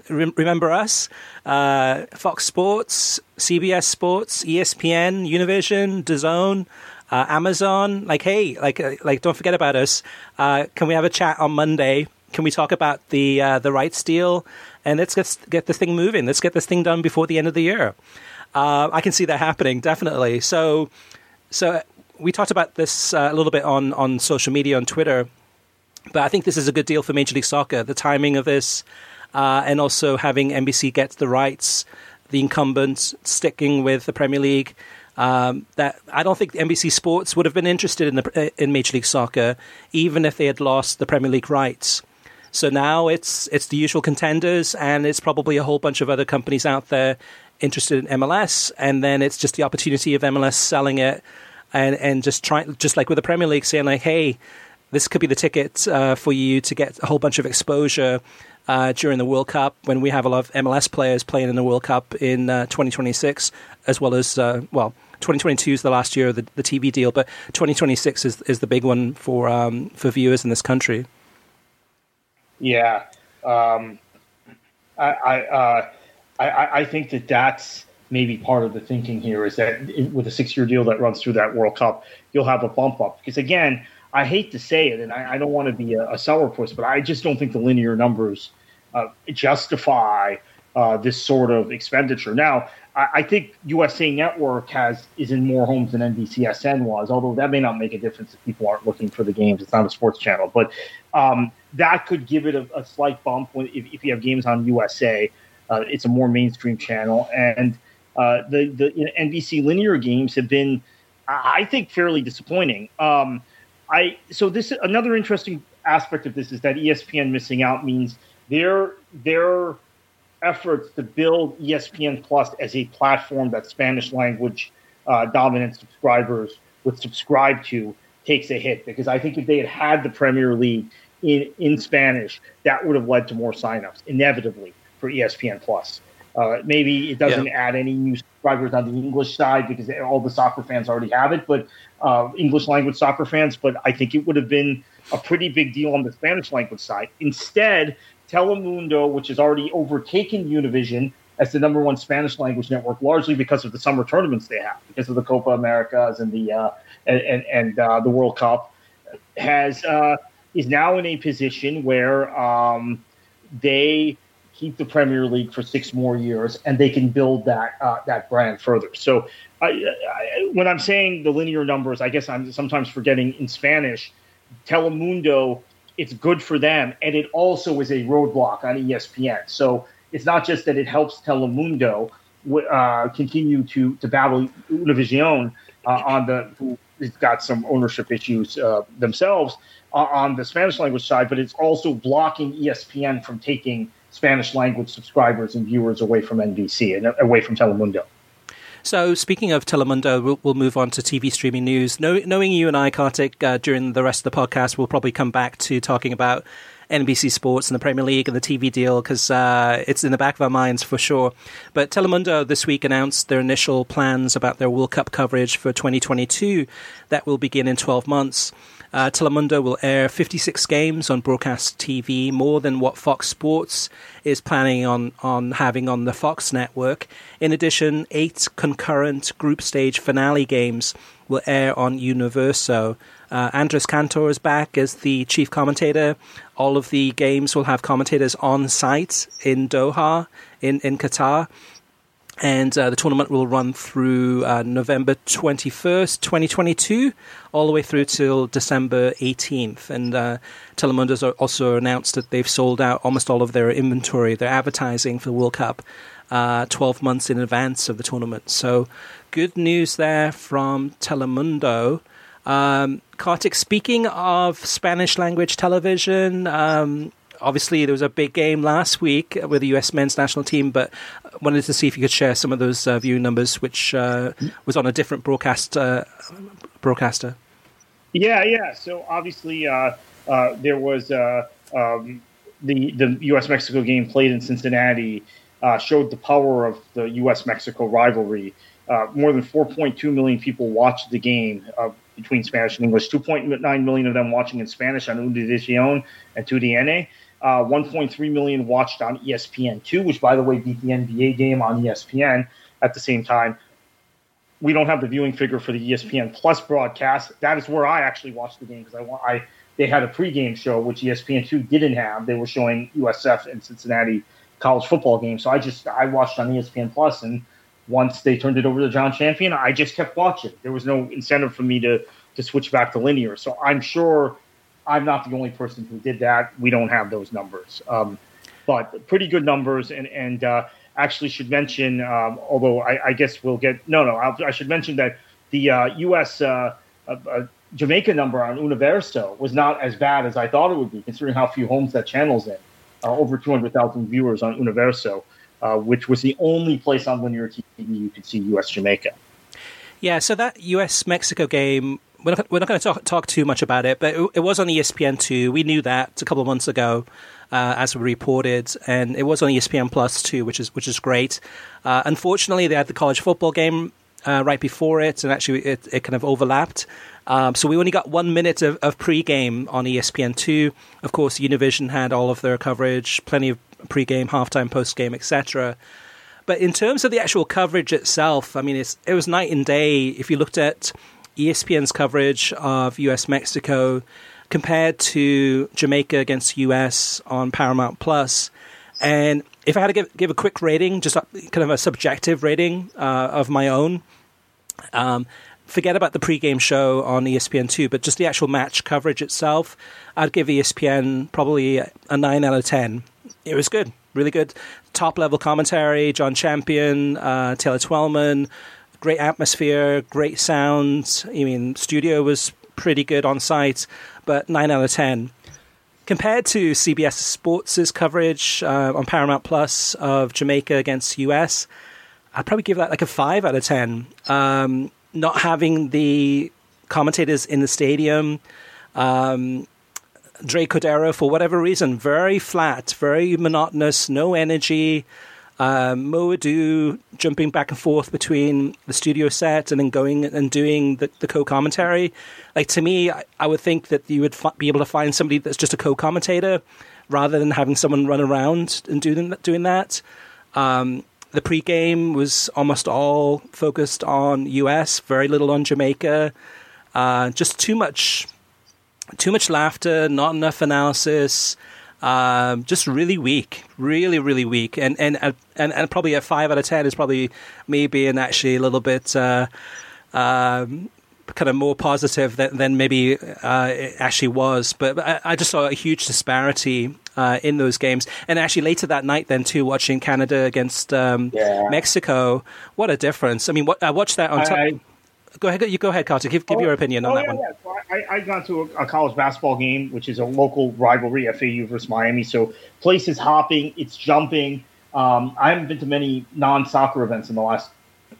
[0.10, 1.08] remember us?
[1.46, 6.66] Uh, Fox Sports, CBS Sports, ESPN, Univision, DAZN.
[7.10, 10.04] Uh, Amazon, like, hey, like, uh, like, don't forget about us.
[10.38, 12.08] Uh, can we have a chat on Monday?
[12.34, 14.46] Can we talk about the the rights deal?
[14.84, 16.26] And let's get, get this thing moving.
[16.26, 17.96] Let's get this thing done before the end of the year.
[18.54, 20.39] Uh, I can see that happening definitely.
[20.39, 20.89] So,
[21.50, 21.82] so
[22.20, 25.28] we talked about this uh, a little bit on on social media on Twitter,
[26.12, 27.84] but I think this is a good deal for Major League Soccer.
[27.84, 28.84] The timing of this,
[29.34, 31.86] uh, and also having NBC get the rights,
[32.30, 34.76] the incumbents sticking with the Premier League.
[35.16, 38.94] Um, that I don't think NBC Sports would have been interested in the in Major
[38.94, 39.58] League Soccer,
[39.92, 42.02] even if they had lost the Premier League rights.
[42.52, 46.26] So now it's it's the usual contenders, and it's probably a whole bunch of other
[46.26, 47.18] companies out there
[47.63, 51.23] interested in MLS, and then it's just the opportunity of MLS selling it,
[51.73, 54.38] and and just trying just like with the Premier League, saying like, hey,
[54.91, 58.21] this could be the ticket uh, for you to get a whole bunch of exposure
[58.67, 61.56] uh, during the World Cup when we have a lot of MLS players playing in
[61.56, 63.52] the World Cup in uh, 2026,
[63.88, 67.12] as well as, uh, well, 2022 is the last year of the, the TV deal,
[67.12, 71.06] but 2026 is, is the big one for, um, for viewers in this country.
[72.60, 73.06] Yeah.
[73.43, 73.99] Um,
[74.97, 75.89] I, I, uh,
[76.39, 80.32] I, I think that that's maybe part of the thinking here is that with a
[80.32, 83.19] six year deal that runs through that World Cup, you'll have a bump up.
[83.19, 86.04] Because again, I hate to say it, and I, I don't want to be a,
[86.10, 88.52] a sourpuss, but I just don't think the linear numbers
[88.93, 90.36] uh, justify
[90.76, 92.34] uh, this sort of expenditure.
[92.34, 97.36] Now, I, I, think USA Network has is in more homes than NBCSN was, although
[97.36, 99.62] that may not make a difference if people aren't looking for the games.
[99.62, 100.72] It's not a sports channel, but
[101.13, 104.46] um, that could give it a, a slight bump when, if, if, you have games
[104.46, 105.30] on USA.
[105.69, 107.78] Uh, it's a more mainstream channel, and
[108.15, 110.82] uh, the the you know, NBC linear games have been,
[111.28, 112.89] I think, fairly disappointing.
[112.99, 113.41] Um,
[113.89, 118.17] I so this another interesting aspect of this is that ESPN missing out means
[118.49, 119.76] their their
[120.41, 124.71] efforts to build ESPN Plus as a platform that Spanish language
[125.08, 127.95] uh, dominant subscribers would subscribe to
[128.26, 128.86] takes a hit.
[128.86, 130.86] Because I think if they had had the Premier League
[131.23, 134.73] in in Spanish, that would have led to more signups inevitably
[135.04, 136.00] for ESPN Plus.
[136.34, 137.68] Uh, maybe it doesn't yeah.
[137.68, 141.34] add any new subscribers on the English side because all the soccer fans already have
[141.34, 141.68] it, but
[142.02, 143.58] uh, English language soccer fans.
[143.58, 146.80] But I think it would have been a pretty big deal on the Spanish language
[146.80, 147.10] side.
[147.20, 147.98] Instead,
[148.30, 153.66] Telemundo, which has already overtaken Univision as the number one Spanish language network, largely because
[153.66, 156.70] of the summer tournaments they have, because of the Copa Americas and the uh,
[157.08, 158.74] and and, and uh, the World Cup,
[159.36, 160.16] has uh,
[160.56, 163.04] is now in a position where um,
[163.62, 164.18] they
[164.63, 168.30] keep the Premier League for six more years, and they can build that uh, that
[168.30, 168.88] brand further.
[168.93, 169.28] So,
[169.62, 174.13] I, I, when I'm saying the linear numbers, I guess I'm sometimes forgetting in Spanish.
[174.65, 175.62] Telemundo,
[175.97, 179.41] it's good for them, and it also is a roadblock on ESPN.
[179.47, 182.10] So it's not just that it helps Telemundo
[182.71, 185.52] uh, continue to to battle Univision
[185.86, 189.58] uh, on the who has got some ownership issues uh, themselves
[189.91, 194.89] uh, on the Spanish language side, but it's also blocking ESPN from taking Spanish language
[194.89, 198.06] subscribers and viewers away from NBC and away from Telemundo.
[198.84, 201.99] So, speaking of Telemundo, we'll, we'll move on to TV streaming news.
[201.99, 205.12] Know, knowing you and I, Kartik, uh, during the rest of the podcast, we'll probably
[205.12, 206.45] come back to talking about
[206.91, 210.17] NBC Sports and the Premier League and the TV deal because uh, it's in the
[210.17, 211.32] back of our minds for sure.
[211.73, 216.67] But Telemundo this week announced their initial plans about their World Cup coverage for 2022
[217.10, 218.52] that will begin in 12 months.
[218.93, 223.89] Uh, Telemundo will air 56 games on broadcast TV, more than what Fox Sports
[224.23, 227.08] is planning on, on having on the Fox network.
[227.39, 230.93] In addition, eight concurrent group stage finale games
[231.27, 232.95] will air on Universo.
[233.32, 236.15] Uh, Andres Cantor is back as the chief commentator.
[236.56, 240.27] All of the games will have commentators on site in Doha,
[240.62, 241.47] in, in Qatar
[242.41, 247.13] and uh, the tournament will run through uh, November 21st, 2022,
[247.52, 249.89] all the way through till December 18th.
[249.89, 250.38] And uh,
[250.76, 255.26] Telemundo's also announced that they've sold out almost all of their inventory, their advertising for
[255.26, 255.84] the World Cup,
[256.32, 258.50] uh, 12 months in advance of the tournament.
[258.50, 258.88] So,
[259.30, 262.02] good news there from Telemundo.
[262.46, 267.12] Um, Kartik, speaking of Spanish language television, um,
[267.43, 269.93] obviously there was a big game last week with the U.S.
[269.93, 270.91] men's national team, but
[271.41, 274.34] wanted to see if you could share some of those uh, view numbers, which uh,
[274.65, 276.04] was on a different broadcast uh,
[276.82, 277.36] broadcaster.
[278.13, 278.74] Yeah, yeah.
[278.74, 279.93] So obviously uh,
[280.28, 282.22] uh, there was um,
[282.62, 283.50] the the U.S.
[283.50, 285.24] Mexico game played in Cincinnati
[285.80, 287.46] showed the power of the U.S.
[287.46, 288.54] Mexico rivalry.
[289.13, 291.65] more than 4.2 million people watched the game
[292.15, 293.10] between Spanish and English.
[293.10, 296.04] 2.9 million of them watching in Spanish on Univision
[296.36, 297.08] and TUDN.
[297.43, 301.84] Uh, 1.3 million watched on ESPN2, which, by the way, beat the NBA game on
[301.84, 302.47] ESPN
[302.82, 303.58] at the same time.
[304.62, 307.34] We don't have the viewing figure for the ESPN Plus broadcast.
[307.41, 309.43] That is where I actually watched the game because I, I
[309.75, 312.25] they had a pregame show which ESPN2 didn't have.
[312.25, 314.23] They were showing USF and Cincinnati
[314.60, 315.38] college football game.
[315.38, 317.41] So I just I watched on ESPN Plus, and
[317.89, 320.53] once they turned it over to Jon Champion, I just kept watching.
[320.62, 323.36] There was no incentive for me to to switch back to linear.
[323.36, 324.38] So I'm sure
[324.86, 326.54] I'm not the only person who did that.
[326.60, 328.17] We don't have those numbers, um,
[328.65, 329.91] but pretty good numbers.
[329.91, 330.65] And and uh,
[330.98, 334.15] actually should mention, um, although I, I, guess we'll get no, no.
[334.15, 335.17] I'll, i should mention that
[335.52, 336.41] the uh, U.S.
[336.41, 336.76] Uh,
[337.08, 340.91] uh, uh, Jamaica number on Universo was not as bad as I thought it would
[340.91, 342.58] be, considering how few homes that channel's in.
[343.04, 345.26] Uh, over 200,000 viewers on Universo,
[345.62, 348.69] which was the only place on linear TV you could see U.S.
[348.69, 349.12] Jamaica.
[350.00, 351.06] Yeah, so that U.S.
[351.06, 354.29] Mexico game we're not, not going to talk, talk, too much about it, but it,
[354.36, 355.49] it, was on ESPN2.
[355.49, 357.05] We knew that a couple of months ago,
[357.51, 360.99] uh, as we reported, and it was on ESPN Plus too, which is which is
[360.99, 361.39] great.
[361.86, 363.91] Uh, unfortunately, they had the college football game
[364.25, 366.86] uh, right before it, and actually it, it kind of overlapped.
[367.27, 370.71] Um, so we only got one minute of, of pre-game on ESPN2.
[371.03, 373.57] Of course, Univision had all of their coverage, plenty of
[373.89, 375.77] pre-game, halftime, post-game, etc.
[376.45, 380.09] But in terms of the actual coverage itself, I mean, it was night and day.
[380.09, 380.91] If you looked at
[381.38, 384.02] ESPN's coverage of US Mexico
[384.50, 388.52] compared to Jamaica against US on Paramount Plus.
[389.02, 392.43] And if I had to give, give a quick rating, just kind of a subjective
[392.43, 394.04] rating uh, of my own,
[394.91, 395.26] um,
[395.65, 399.76] forget about the pregame show on ESPN2, but just the actual match coverage itself,
[400.15, 403.04] I'd give ESPN probably a 9 out of 10.
[403.46, 404.54] It was good, really good.
[404.93, 408.50] Top level commentary, Jon Champion, uh, Taylor Twellman,
[409.04, 411.26] great atmosphere, great sound.
[411.28, 413.86] I mean, studio was pretty good on site,
[414.26, 415.30] but nine out of ten.
[416.06, 421.68] Compared to CBS Sports' coverage uh, on Paramount Plus of Jamaica against US,
[422.34, 424.08] I'd probably give that like a five out of ten.
[424.30, 426.50] Um, not having the
[426.88, 428.39] commentators in the stadium,
[428.96, 429.68] um,
[430.46, 435.04] Dre Cordero, for whatever reason, very flat, very monotonous, no energy
[435.60, 440.98] um, Edu jumping back and forth between the studio set and then going and doing
[440.98, 442.12] the, the co commentary.
[442.56, 445.38] Like to me, I, I, would think that you would be able to find somebody
[445.38, 446.62] that's just a co commentator
[447.10, 450.02] rather than having someone run around and doing doing that.
[450.56, 456.32] Um, the pregame was almost all focused on US, very little on Jamaica.
[456.94, 458.28] Uh, just too much,
[459.18, 461.58] too much laughter, not enough analysis.
[462.04, 465.18] Um, just really weak, really, really weak, and and
[465.56, 467.32] and and probably a five out of ten is probably
[467.66, 469.48] me being actually a little bit uh,
[470.13, 470.89] um,
[471.28, 474.74] kind of more positive than, than maybe uh, it actually was.
[474.74, 478.86] But I, I, just saw a huge disparity uh, in those games, and actually later
[478.88, 481.70] that night, then too, watching Canada against um, yeah.
[481.70, 482.44] Mexico,
[482.76, 483.48] what a difference!
[483.48, 484.82] I mean, what, I watched that on.
[485.39, 485.62] Go ahead.
[485.63, 486.30] You go ahead, Carter.
[486.30, 487.38] Give, give oh, your opinion on oh, that yeah, one.
[487.38, 487.52] Yeah.
[487.63, 491.26] So I, I got to a, a, college basketball game, which is a local rivalry,
[491.32, 492.24] FAU versus Miami.
[492.24, 494.63] So place is hopping, it's jumping.
[494.93, 497.72] Um, I haven't been to many non-soccer events in the last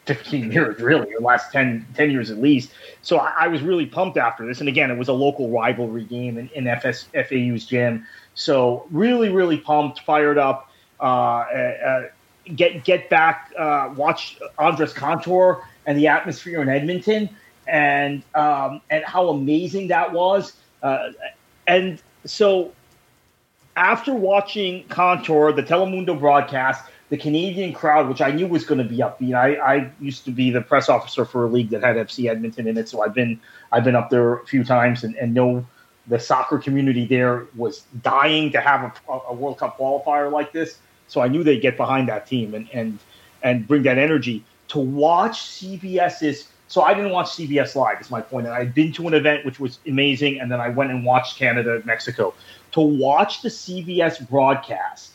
[0.06, 2.72] 15 years, really, or last 10, 10 years at least.
[3.02, 4.60] So I, I, was really pumped after this.
[4.60, 8.06] And again, it was a local rivalry game in, in FS, FAU's gym.
[8.34, 10.70] So really, really pumped, fired up.
[11.00, 12.02] Uh, uh,
[12.56, 17.30] get get back, uh, watch Andres Cantor and the atmosphere in Edmonton
[17.68, 20.54] and um, and how amazing that was.
[20.82, 21.10] Uh,
[21.68, 22.72] and so
[23.76, 28.84] after watching Cantor, the Telemundo broadcast, the Canadian crowd, which I knew was going to
[28.84, 29.36] be upbeat.
[29.36, 32.68] I, I used to be the press officer for a league that had FC Edmonton
[32.68, 33.40] in it, so I've been
[33.72, 35.66] I've been up there a few times and, and know
[36.08, 40.80] the soccer community there was dying to have a, a World Cup qualifier like this.
[41.08, 43.00] So I knew they'd get behind that team and and
[43.42, 46.50] and bring that energy to watch CBS's.
[46.68, 48.02] So I didn't watch CBS Live.
[48.02, 48.48] Is my point.
[48.48, 51.38] And I'd been to an event which was amazing, and then I went and watched
[51.38, 52.34] Canada, Mexico.
[52.72, 55.12] To watch the CBS broadcast,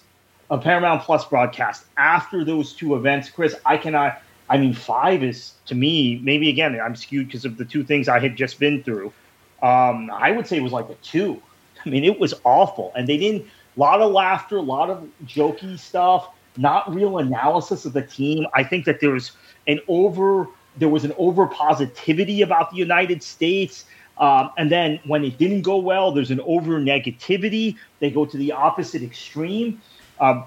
[0.49, 4.23] a Paramount Plus broadcast after those two events, Chris, I cannot.
[4.49, 8.09] I mean, five is to me maybe again I'm skewed because of the two things
[8.09, 9.12] I had just been through.
[9.61, 11.42] Um, I would say it was like a two.
[11.85, 13.42] I mean, it was awful, and they didn't.
[13.77, 18.47] A lot of laughter, a lot of jokey stuff, not real analysis of the team.
[18.55, 19.33] I think that there's
[19.69, 23.85] an over there was an over positivity about the United States.
[24.19, 27.77] Um, and then when it didn't go well, there's an over negativity.
[28.01, 29.81] They go to the opposite extreme.
[30.21, 30.45] Um,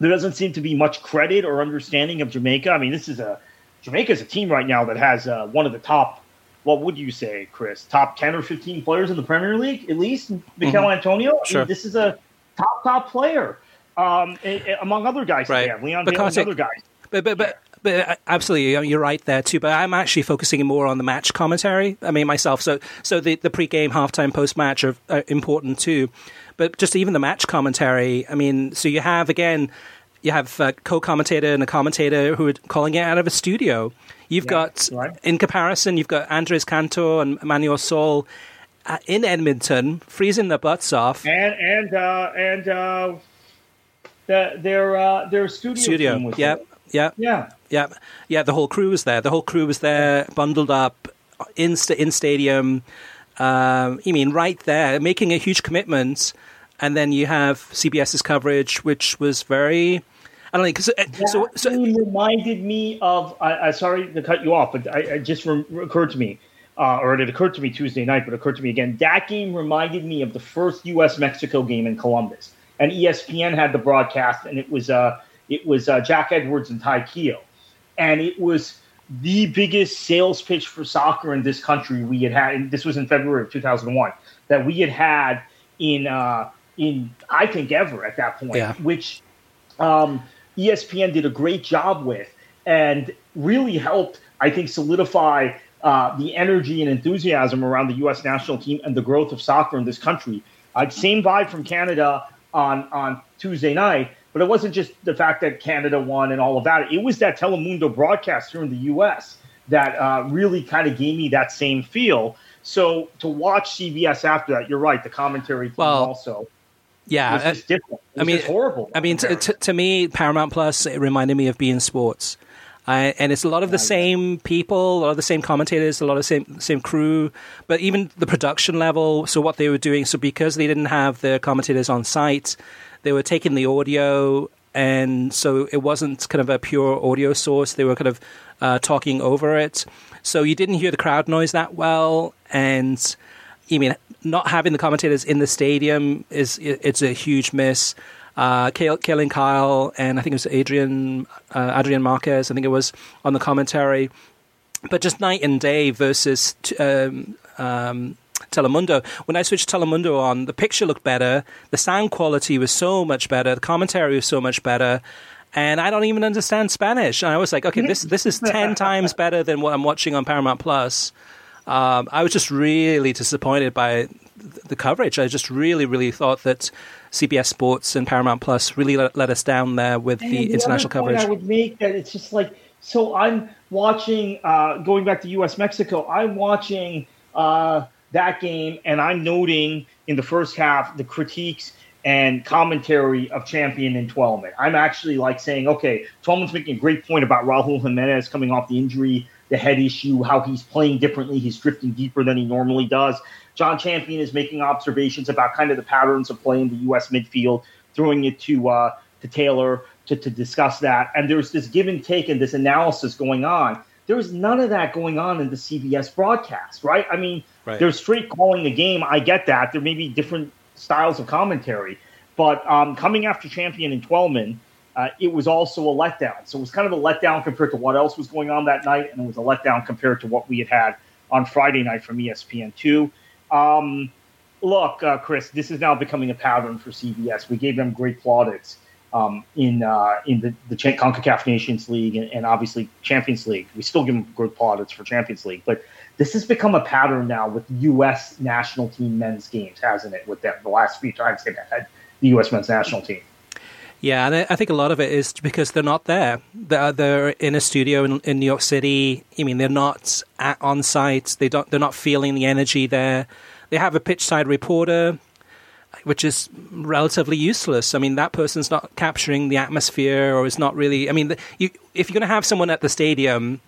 [0.00, 2.70] there doesn't seem to be much credit or understanding of Jamaica.
[2.70, 3.38] I mean, this is a
[3.82, 6.24] Jamaica is a team right now that has uh, one of the top.
[6.64, 7.84] What would you say, Chris?
[7.84, 10.30] Top ten or fifteen players in the Premier League, at least.
[10.30, 10.92] Michail mm-hmm.
[10.92, 11.40] Antonio.
[11.44, 12.18] I mean, this is a
[12.56, 13.58] top top player
[13.96, 14.38] um,
[14.80, 15.48] among other guys.
[15.48, 15.68] Right.
[15.68, 15.82] Have.
[15.82, 16.82] Leon Bailey and other guys.
[17.10, 19.60] But but but but uh, absolutely, you're right there too.
[19.60, 21.96] But I'm actually focusing more on the match commentary.
[22.02, 22.62] I mean, myself.
[22.62, 26.08] So, so the the pre-game, halftime, post-match are, are important too.
[26.56, 28.26] But just even the match commentary.
[28.28, 29.70] I mean, so you have again,
[30.22, 33.92] you have a co-commentator and a commentator who are calling it out of a studio.
[34.28, 35.18] You've yeah, got, right.
[35.22, 38.26] in comparison, you've got Andres Cantor and Manuel Sol
[38.86, 43.14] uh, in Edmonton, freezing their butts off, and and uh, and uh,
[44.26, 45.82] the, their uh, their studio.
[45.82, 46.14] Studio.
[46.14, 46.38] team was
[47.16, 47.50] Yeah.
[47.72, 47.86] Yeah.
[48.28, 48.42] Yeah.
[48.42, 49.20] The whole crew was there.
[49.22, 51.08] The whole crew was there, bundled up
[51.56, 52.82] in sta- in stadium.
[53.38, 56.34] Um, you mean right there, making a huge commitment,
[56.80, 60.02] and then you have CBS's coverage, which was very.
[60.52, 63.34] I don't know because so That so reminded me of.
[63.40, 66.38] I, I sorry to cut you off, but I, it just re- occurred to me,
[66.76, 68.98] uh, or it occurred to me Tuesday night, but it occurred to me again.
[68.98, 71.16] That game reminded me of the first U.S.
[71.16, 75.18] Mexico game in Columbus, and ESPN had the broadcast, and it was uh,
[75.48, 77.40] it was uh, Jack Edwards and Ty Keough,
[77.98, 78.78] and it was
[79.20, 82.54] the biggest sales pitch for soccer in this country we had had.
[82.54, 84.12] And this was in February of 2001
[84.48, 85.42] that we had had
[85.78, 88.72] in uh, in I think ever at that point, Yeah.
[88.74, 89.20] which
[89.78, 90.22] um,
[90.56, 92.28] ESPN did a great job with
[92.64, 98.24] and really helped, I think, solidify uh, the energy and enthusiasm around the U.S.
[98.24, 100.42] national team and the growth of soccer in this country.
[100.74, 102.24] Uh, same vibe from Canada
[102.54, 106.56] on, on Tuesday night, but it wasn't just the fact that Canada won and all
[106.56, 106.92] of that.
[106.92, 109.36] It was that Telemundo broadcast here in the U.S.
[109.68, 112.36] that uh, really kind of gave me that same feel.
[112.62, 115.02] So to watch CBS after that, you're right.
[115.02, 116.46] The commentary Well, also
[117.06, 117.34] yeah.
[117.34, 118.00] was just different.
[118.14, 118.90] It was I mean, horrible.
[118.94, 122.36] I mean, t- t- to me, Paramount Plus it reminded me of beIN sports,
[122.88, 126.00] uh, and it's a lot of the same people, a lot of the same commentators,
[126.00, 127.30] a lot of the same same crew,
[127.68, 129.26] but even the production level.
[129.26, 132.56] So what they were doing, so because they didn't have the commentators on site,
[133.02, 137.74] they were taking the audio, and so it wasn't kind of a pure audio source.
[137.74, 138.20] They were kind of
[138.60, 139.84] uh, talking over it,
[140.22, 143.16] so you didn't hear the crowd noise that well, and
[143.68, 147.94] you mean not having the commentators in the stadium is it's a huge miss.
[148.36, 152.50] Uh, Kalen Kyle and I think it was Adrian uh, Adrian Marquez.
[152.50, 152.92] I think it was
[153.24, 154.10] on the commentary,
[154.90, 158.16] but just night and day versus t- um, um,
[158.50, 159.04] Telemundo.
[159.26, 163.28] When I switched Telemundo on, the picture looked better, the sound quality was so much
[163.28, 165.00] better, the commentary was so much better.
[165.54, 167.22] And I don't even understand Spanish.
[167.22, 170.14] And I was like, okay, this this is ten times better than what I'm watching
[170.14, 171.12] on Paramount Plus.
[171.66, 174.08] Um, I was just really disappointed by
[174.42, 175.18] the coverage.
[175.18, 176.70] I just really, really thought that
[177.10, 180.90] CBS Sports and Paramount Plus really let, let us down there with And the international
[180.90, 181.20] coverage.
[181.20, 183.14] I would make that it's just like so.
[183.14, 185.58] I'm watching, uh, going back to U.S.
[185.58, 186.06] Mexico.
[186.08, 191.72] I'm watching uh, that game, and I'm noting in the first half the critiques
[192.04, 194.52] and commentary of Champion and Twellman.
[194.58, 198.68] I'm actually like saying, okay, Twellman's making a great point about Raul Jimenez coming off
[198.68, 202.86] the injury, the head issue, how he's playing differently, he's drifting deeper than he normally
[202.86, 203.20] does.
[203.54, 207.08] Jon Champion is making observations about kind of the patterns of play in the U.S.
[207.08, 207.62] midfield,
[207.94, 211.12] throwing it to uh, to Taylor to, to discuss that.
[211.14, 213.78] And there's this give and take and this analysis going on.
[214.06, 217.06] There's none of that going on in the CBS broadcast, right?
[217.12, 217.78] I mean, Right.
[217.78, 219.04] they're straight calling the game.
[219.06, 219.70] I get that.
[219.70, 221.96] There may be different styles of commentary,
[222.36, 224.58] but um, coming after Champion and Twellman,
[224.96, 226.36] uh, it was also a letdown.
[226.44, 228.84] So it was kind of a letdown compared to what else was going on that
[228.84, 230.96] night, and it was a letdown compared to what we had had
[231.30, 233.10] on Friday night from E ESPN2.
[233.50, 234.12] Um,
[234.60, 237.48] look, uh, Chris, this is now becoming a pattern for CBS.
[237.48, 238.76] We gave them great plaudits
[239.14, 243.68] um, in uh, in the, the CONCACAF Nations League and, and obviously Champions League.
[243.74, 245.82] We still give them great plaudits for Champions League, but
[246.18, 248.38] this has become a pattern now with U.S.
[248.40, 250.26] national team men's games, hasn't it?
[250.28, 251.86] With them, the last few times they've had
[252.20, 252.52] the U.S.
[252.52, 253.22] men's national team.
[254.02, 256.40] Yeah, and I- think a lot of it is because they're not there.
[256.52, 259.22] They're, they're in a studio in, in New York City.
[259.38, 261.36] I mean, they're not at, on site.
[261.38, 261.70] They don't.
[261.70, 263.28] They're not feeling the energy there.
[263.70, 265.18] They have a pitch side reporter,
[266.02, 267.94] which is relatively useless.
[267.94, 271.08] I mean, that person's not capturing the atmosphere, or is not really.
[271.08, 273.60] I mean, you, if you're going to have someone at the stadium,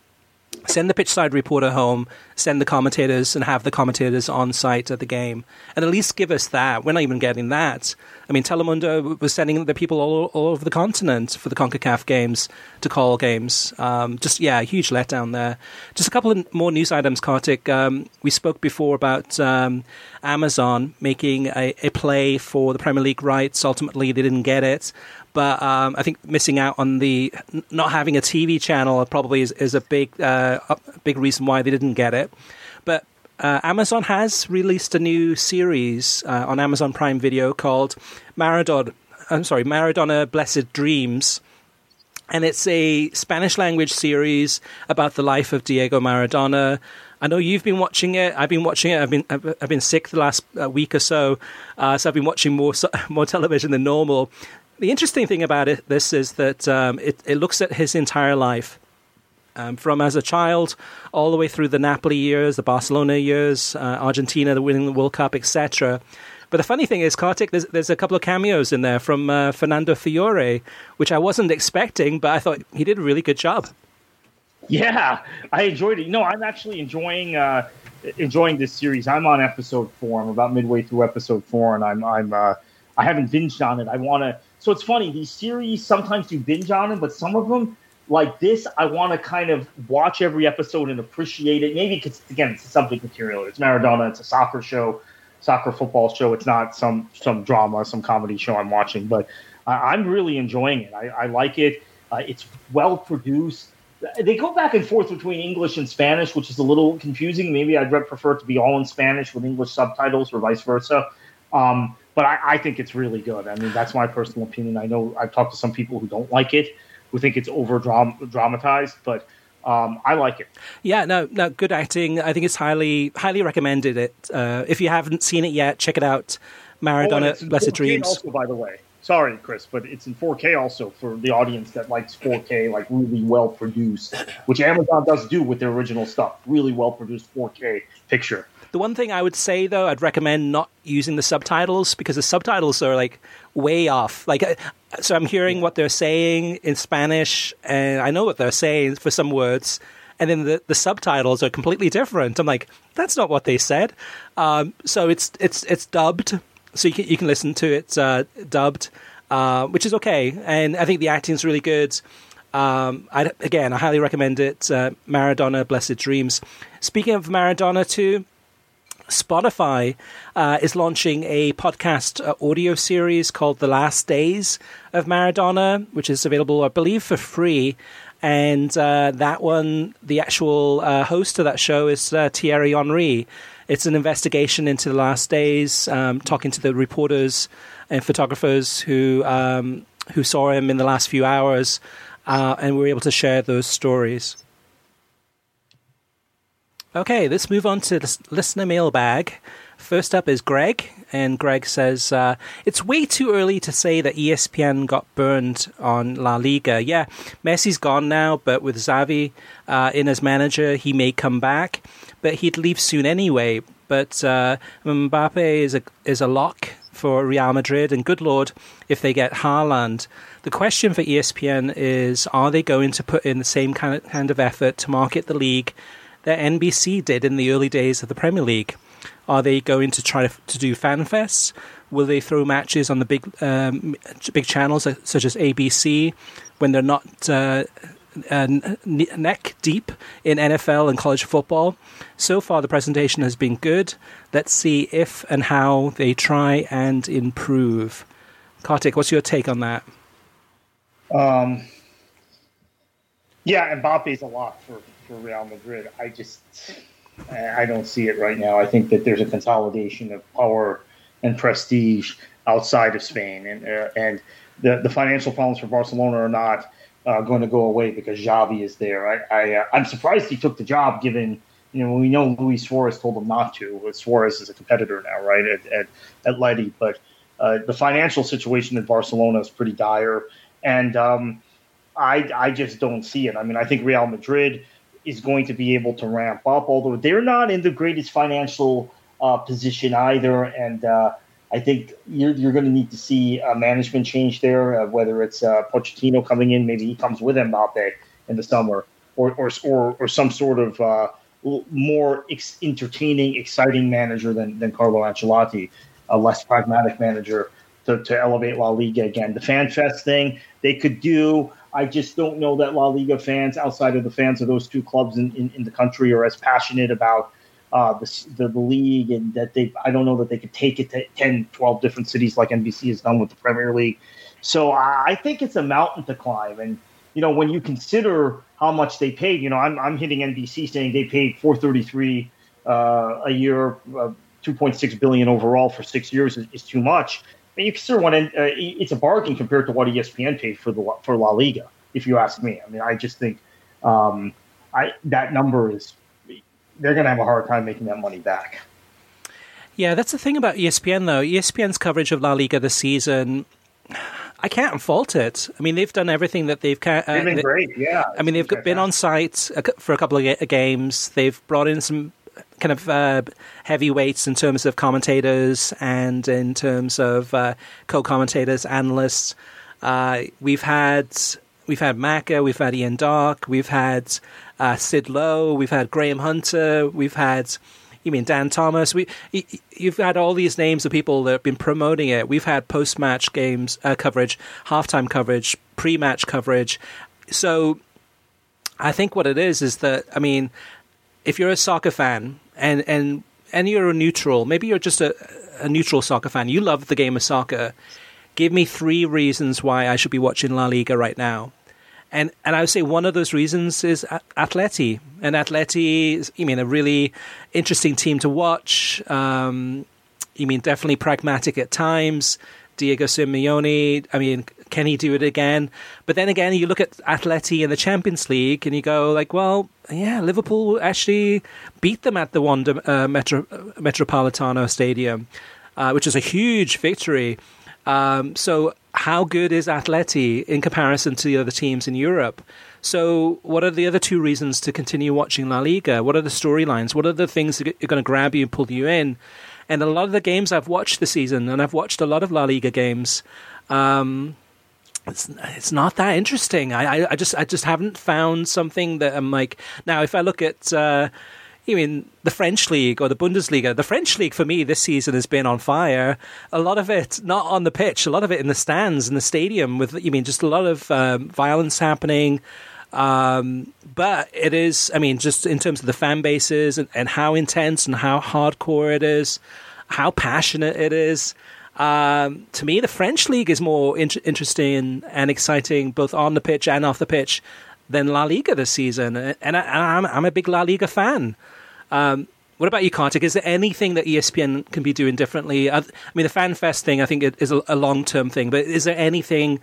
[0.66, 4.90] send the pitch side reporter home, send the commentators, and have the commentators on site
[4.90, 5.44] at the game,
[5.76, 6.84] and at least give us that.
[6.84, 7.94] We're not even getting that.
[8.28, 12.06] I mean, Telemundo was sending the people all, all over the continent for the Concacaf
[12.06, 12.48] games
[12.80, 13.74] to call games.
[13.78, 15.58] Um, just yeah, huge letdown there.
[15.94, 17.68] Just a couple of more news items, Kartik.
[17.68, 19.84] Um, we spoke before about um,
[20.22, 23.64] Amazon making a, a play for the Premier League rights.
[23.64, 24.92] Ultimately, they didn't get it.
[25.34, 27.34] But um, I think missing out on the
[27.70, 31.60] not having a TV channel probably is, is a big uh, a big reason why
[31.60, 32.32] they didn't get it.
[32.84, 33.04] But
[33.40, 37.96] uh, Amazon has released a new series uh, on Amazon Prime Video called
[38.38, 38.94] Maradona.
[39.28, 41.40] I'm sorry, Maradona Blessed Dreams,
[42.30, 46.78] and it's a Spanish language series about the life of Diego Maradona.
[47.20, 48.34] I know you've been watching it.
[48.36, 49.00] I've been watching it.
[49.00, 51.38] I've been I've, been sick the last uh, week or so,
[51.78, 52.74] uh, so I've been watching more
[53.08, 54.30] more television than normal.
[54.78, 58.34] The interesting thing about it, this is that um, it, it looks at his entire
[58.34, 58.78] life
[59.56, 60.74] um, from as a child
[61.12, 64.92] all the way through the Napoli years, the Barcelona years, uh, Argentina, the winning the
[64.92, 66.00] World Cup, etc.
[66.50, 69.30] But the funny thing is, Kartik, there's, there's a couple of cameos in there from
[69.30, 70.62] uh, Fernando Fiore,
[70.96, 73.68] which I wasn't expecting, but I thought he did a really good job.
[74.68, 75.22] Yeah,
[75.52, 76.08] I enjoyed it.
[76.08, 77.68] Know, I'm actually enjoying uh,
[78.18, 79.06] enjoying this series.
[79.06, 80.22] I'm on episode four.
[80.22, 82.54] I'm about midway through episode four, and I'm I'm uh,
[82.96, 83.88] I haven't binged on it.
[83.88, 84.38] I want to.
[84.64, 85.12] So it's funny.
[85.12, 87.76] These series sometimes you binge on them, but some of them
[88.08, 91.74] like this, I want to kind of watch every episode and appreciate it.
[91.74, 93.44] Maybe because again, it's a subject material.
[93.44, 94.08] It's Maradona.
[94.08, 95.02] It's a soccer show,
[95.42, 96.32] soccer football show.
[96.32, 99.06] It's not some some drama, some comedy show I'm watching.
[99.06, 99.28] But
[99.66, 100.94] I'm really enjoying it.
[100.94, 101.82] I, I like it.
[102.10, 103.68] Uh, it's well produced.
[104.18, 107.52] They go back and forth between English and Spanish, which is a little confusing.
[107.52, 111.10] Maybe I'd prefer it to be all in Spanish with English subtitles, or vice versa.
[111.52, 113.48] Um, but I, I think it's really good.
[113.48, 114.76] I mean, that's my personal opinion.
[114.76, 116.76] I know I've talked to some people who don't like it
[117.14, 119.28] who think it's over dramatized, but
[119.64, 120.48] um, I like it.
[120.82, 122.20] Yeah, no, no, good acting.
[122.20, 123.96] I think it's highly, highly recommended.
[123.96, 126.38] It uh, if you haven't seen it yet, check it out.
[126.82, 128.06] Maradona, oh, Blessed Dreams.
[128.06, 131.88] Also, by the way, sorry, Chris, but it's in 4K also for the audience that
[131.88, 136.36] likes 4K, like really well produced, which Amazon does do with their original stuff.
[136.46, 138.48] Really well produced 4K picture.
[138.74, 142.22] The one thing I would say though, I'd recommend not using the subtitles because the
[142.22, 143.20] subtitles are like
[143.54, 144.26] way off.
[144.26, 144.56] Like, uh,
[145.00, 149.12] so I'm hearing what they're saying in Spanish, and I know what they're saying for
[149.12, 149.78] some words,
[150.18, 152.40] and then the, the subtitles are completely different.
[152.40, 152.66] I'm like,
[152.96, 153.92] that's not what they said.
[154.36, 156.40] Um, so it's it's it's dubbed,
[156.74, 158.90] so you can you can listen to it uh, dubbed,
[159.30, 162.00] uh, which is okay, and I think the acting is really good.
[162.52, 164.68] Um, I, again, I highly recommend it.
[164.68, 166.40] Uh, Maradona, Blessed Dreams.
[166.80, 168.24] Speaking of Maradona, too,
[169.08, 169.96] Spotify
[170.34, 174.58] uh, is launching a podcast uh, audio series called The Last Days
[174.92, 177.76] of Maradona, which is available, I believe, for free.
[178.22, 183.26] And uh, that one, the actual uh, host of that show is uh, Thierry Henry.
[183.68, 187.48] It's an investigation into the last days, um, talking to the reporters
[187.90, 191.80] and photographers who um, who saw him in the last few hours,
[192.26, 194.36] uh, and were able to share those stories.
[196.96, 199.40] Okay, let's move on to the listener mailbag.
[199.76, 204.14] First up is Greg, and Greg says uh, it's way too early to say that
[204.14, 206.80] ESPN got burned on La Liga.
[206.80, 207.06] Yeah,
[207.44, 209.32] Messi's gone now, but with Xavi
[209.66, 211.82] uh, in as manager, he may come back,
[212.22, 213.60] but he'd leave soon anyway.
[213.88, 218.52] But uh, Mbappe is a is a lock for Real Madrid, and good lord,
[218.88, 220.06] if they get Haaland.
[220.42, 224.04] The question for ESPN is: Are they going to put in the same kind of,
[224.04, 225.74] kind of effort to market the league?
[226.24, 228.76] That NBC did in the early days of the Premier League?
[229.28, 231.52] Are they going to try to, do fan fests?
[231.90, 233.94] Will they throw matches on the big um,
[234.32, 236.12] big channels uh, such as ABC
[236.58, 237.64] when they're not uh,
[238.30, 238.46] uh,
[238.84, 239.92] neck deep
[240.24, 241.76] in NFL and college football?
[242.16, 243.94] So far, the presentation has been good.
[244.32, 248.04] Let's see if and how they try and improve.
[248.62, 249.84] Kartik, what's your take on that?
[251.14, 251.62] Um,
[253.44, 255.90] yeah, Mbappe's a lot for for Real Madrid.
[255.98, 256.40] I just
[257.30, 258.58] I don't see it right now.
[258.58, 260.80] I think that there's a consolidation of power
[261.22, 264.20] and prestige outside of Spain, and uh, and
[264.60, 266.72] the the financial problems for Barcelona are not
[267.06, 269.08] uh, going to go away because Xavi is there.
[269.08, 271.40] I, I uh, I'm surprised he took the job, given
[271.72, 273.90] you know we know Luis Suarez told him not to.
[273.92, 275.86] Suarez is a competitor now, right at at,
[276.26, 276.98] at but
[277.40, 280.24] uh, the financial situation in Barcelona is pretty dire,
[280.62, 281.42] and um,
[281.96, 283.36] I I just don't see it.
[283.36, 284.66] I mean, I think Real Madrid
[285.04, 288.92] is going to be able to ramp up, although they're not in the greatest financial
[289.20, 290.44] uh, position either.
[290.44, 291.12] And uh,
[291.52, 295.22] I think you're, you're going to need to see a management change there, uh, whether
[295.22, 297.92] it's uh, Pochettino coming in, maybe he comes with Mbappe
[298.28, 298.86] in the summer,
[299.16, 301.08] or, or, or, or some sort of uh,
[301.70, 305.70] more ex- entertaining, exciting manager than, than Carlo Ancelotti,
[306.08, 307.50] a less pragmatic manager
[307.86, 309.34] to, to elevate La Liga again.
[309.34, 311.52] The Fan Fest thing, they could do.
[311.74, 314.82] I just don't know that La Liga fans, outside of the fans of those two
[314.82, 317.32] clubs in, in, in the country, are as passionate about
[317.72, 319.72] uh, the, the, the league and that they.
[319.84, 322.88] I don't know that they could take it to 10, 12 different cities like NBC
[322.88, 323.98] has done with the Premier League.
[324.40, 326.60] So I think it's a mountain to climb.
[326.60, 326.78] And
[327.14, 330.70] you know, when you consider how much they paid, you know, I'm I'm hitting NBC
[330.70, 332.30] saying they paid 433
[332.66, 334.12] uh, a year, uh,
[334.44, 337.24] 2.6 billion overall for six years is, is too much
[337.56, 341.16] you consider one, uh, it's a bargain compared to what ESPN paid for the for
[341.16, 341.68] La Liga.
[341.94, 343.38] If you ask me, I mean, I just think
[343.82, 344.32] um,
[344.72, 345.94] I that number is
[346.80, 348.60] they're going to have a hard time making that money back.
[349.76, 351.22] Yeah, that's the thing about ESPN though.
[351.22, 353.44] ESPN's coverage of La Liga this season.
[354.40, 355.48] I can't fault it.
[355.58, 356.78] I mean, they've done everything that they've.
[356.84, 358.04] Uh, they've been great, yeah.
[358.18, 361.10] I mean, they've been on site for a couple of games.
[361.10, 362.12] They've brought in some
[362.64, 363.20] kind of uh,
[363.64, 367.52] heavyweights in terms of commentators and in terms of uh,
[367.88, 369.34] co-commentators, analysts.
[369.82, 371.14] Uh, we've had
[371.66, 374.18] we've had Macca, we've had Ian Darke, we've had
[374.58, 377.54] uh, Sid Lowe, we've had Graham Hunter, we've had
[378.02, 378.94] you mean Dan Thomas?
[378.94, 379.08] We
[379.76, 382.30] you've had all these names of people that have been promoting it.
[382.30, 384.38] We've had post match games uh, coverage,
[384.68, 386.80] halftime coverage, pre match coverage.
[387.30, 387.78] So
[388.78, 390.48] I think what it is is that I mean,
[391.26, 395.14] if you're a soccer fan and and and you're a neutral, maybe you're just a,
[395.60, 397.72] a neutral soccer fan, you love the game of soccer.
[398.34, 401.52] Give me three reasons why I should be watching La Liga right now.
[402.10, 405.00] And and I would say one of those reasons is Atleti.
[405.22, 407.12] And Atleti is, you mean, a really
[407.52, 409.02] interesting team to watch.
[409.08, 409.84] Um,
[410.36, 412.38] you mean, definitely pragmatic at times.
[412.76, 415.70] Diego Simeone, I mean, can he do it again?
[416.06, 419.32] But then again, you look at Atleti in the Champions League and you go like,
[419.32, 421.42] well, yeah, Liverpool actually
[421.80, 423.42] beat them at the Wanda uh, Metro,
[423.78, 425.26] Metropolitano Stadium,
[425.76, 427.38] uh, which is a huge victory.
[427.86, 432.42] Um, so how good is Atleti in comparison to the other teams in Europe?
[432.80, 436.02] So, what are the other two reasons to continue watching La Liga?
[436.02, 436.94] What are the storylines?
[436.94, 439.16] What are the things that are going to grab you and pull you in?
[439.68, 442.22] And a lot of the games I've watched this season, and I've watched a lot
[442.22, 443.22] of La Liga games,
[443.70, 444.36] um,
[445.06, 446.72] it's it's not that interesting.
[446.72, 449.60] I, I, I just I just haven't found something that I'm like.
[449.86, 451.08] Now, if I look at uh,
[451.66, 453.74] you mean the French league or the Bundesliga?
[453.74, 456.18] The French league for me this season has been on fire.
[456.52, 459.08] A lot of it not on the pitch, a lot of it in the stands
[459.08, 459.78] in the stadium.
[459.78, 462.40] With you mean just a lot of um, violence happening.
[462.94, 467.08] Um, but it is, I mean, just in terms of the fan bases and, and
[467.08, 469.40] how intense and how hardcore it is,
[469.88, 471.34] how passionate it is.
[471.76, 476.40] Um, to me, the French league is more in- interesting and exciting, both on the
[476.40, 477.42] pitch and off the pitch,
[477.90, 479.16] than La Liga this season.
[479.16, 481.36] And I, am a big La Liga fan.
[481.90, 482.28] Um,
[482.58, 483.24] what about you, Kartik?
[483.24, 485.70] Is there anything that ESPN can be doing differently?
[485.70, 485.80] I,
[486.14, 488.96] mean, the FanFest thing, I think, is a, a long term thing, but is there
[488.96, 489.60] anything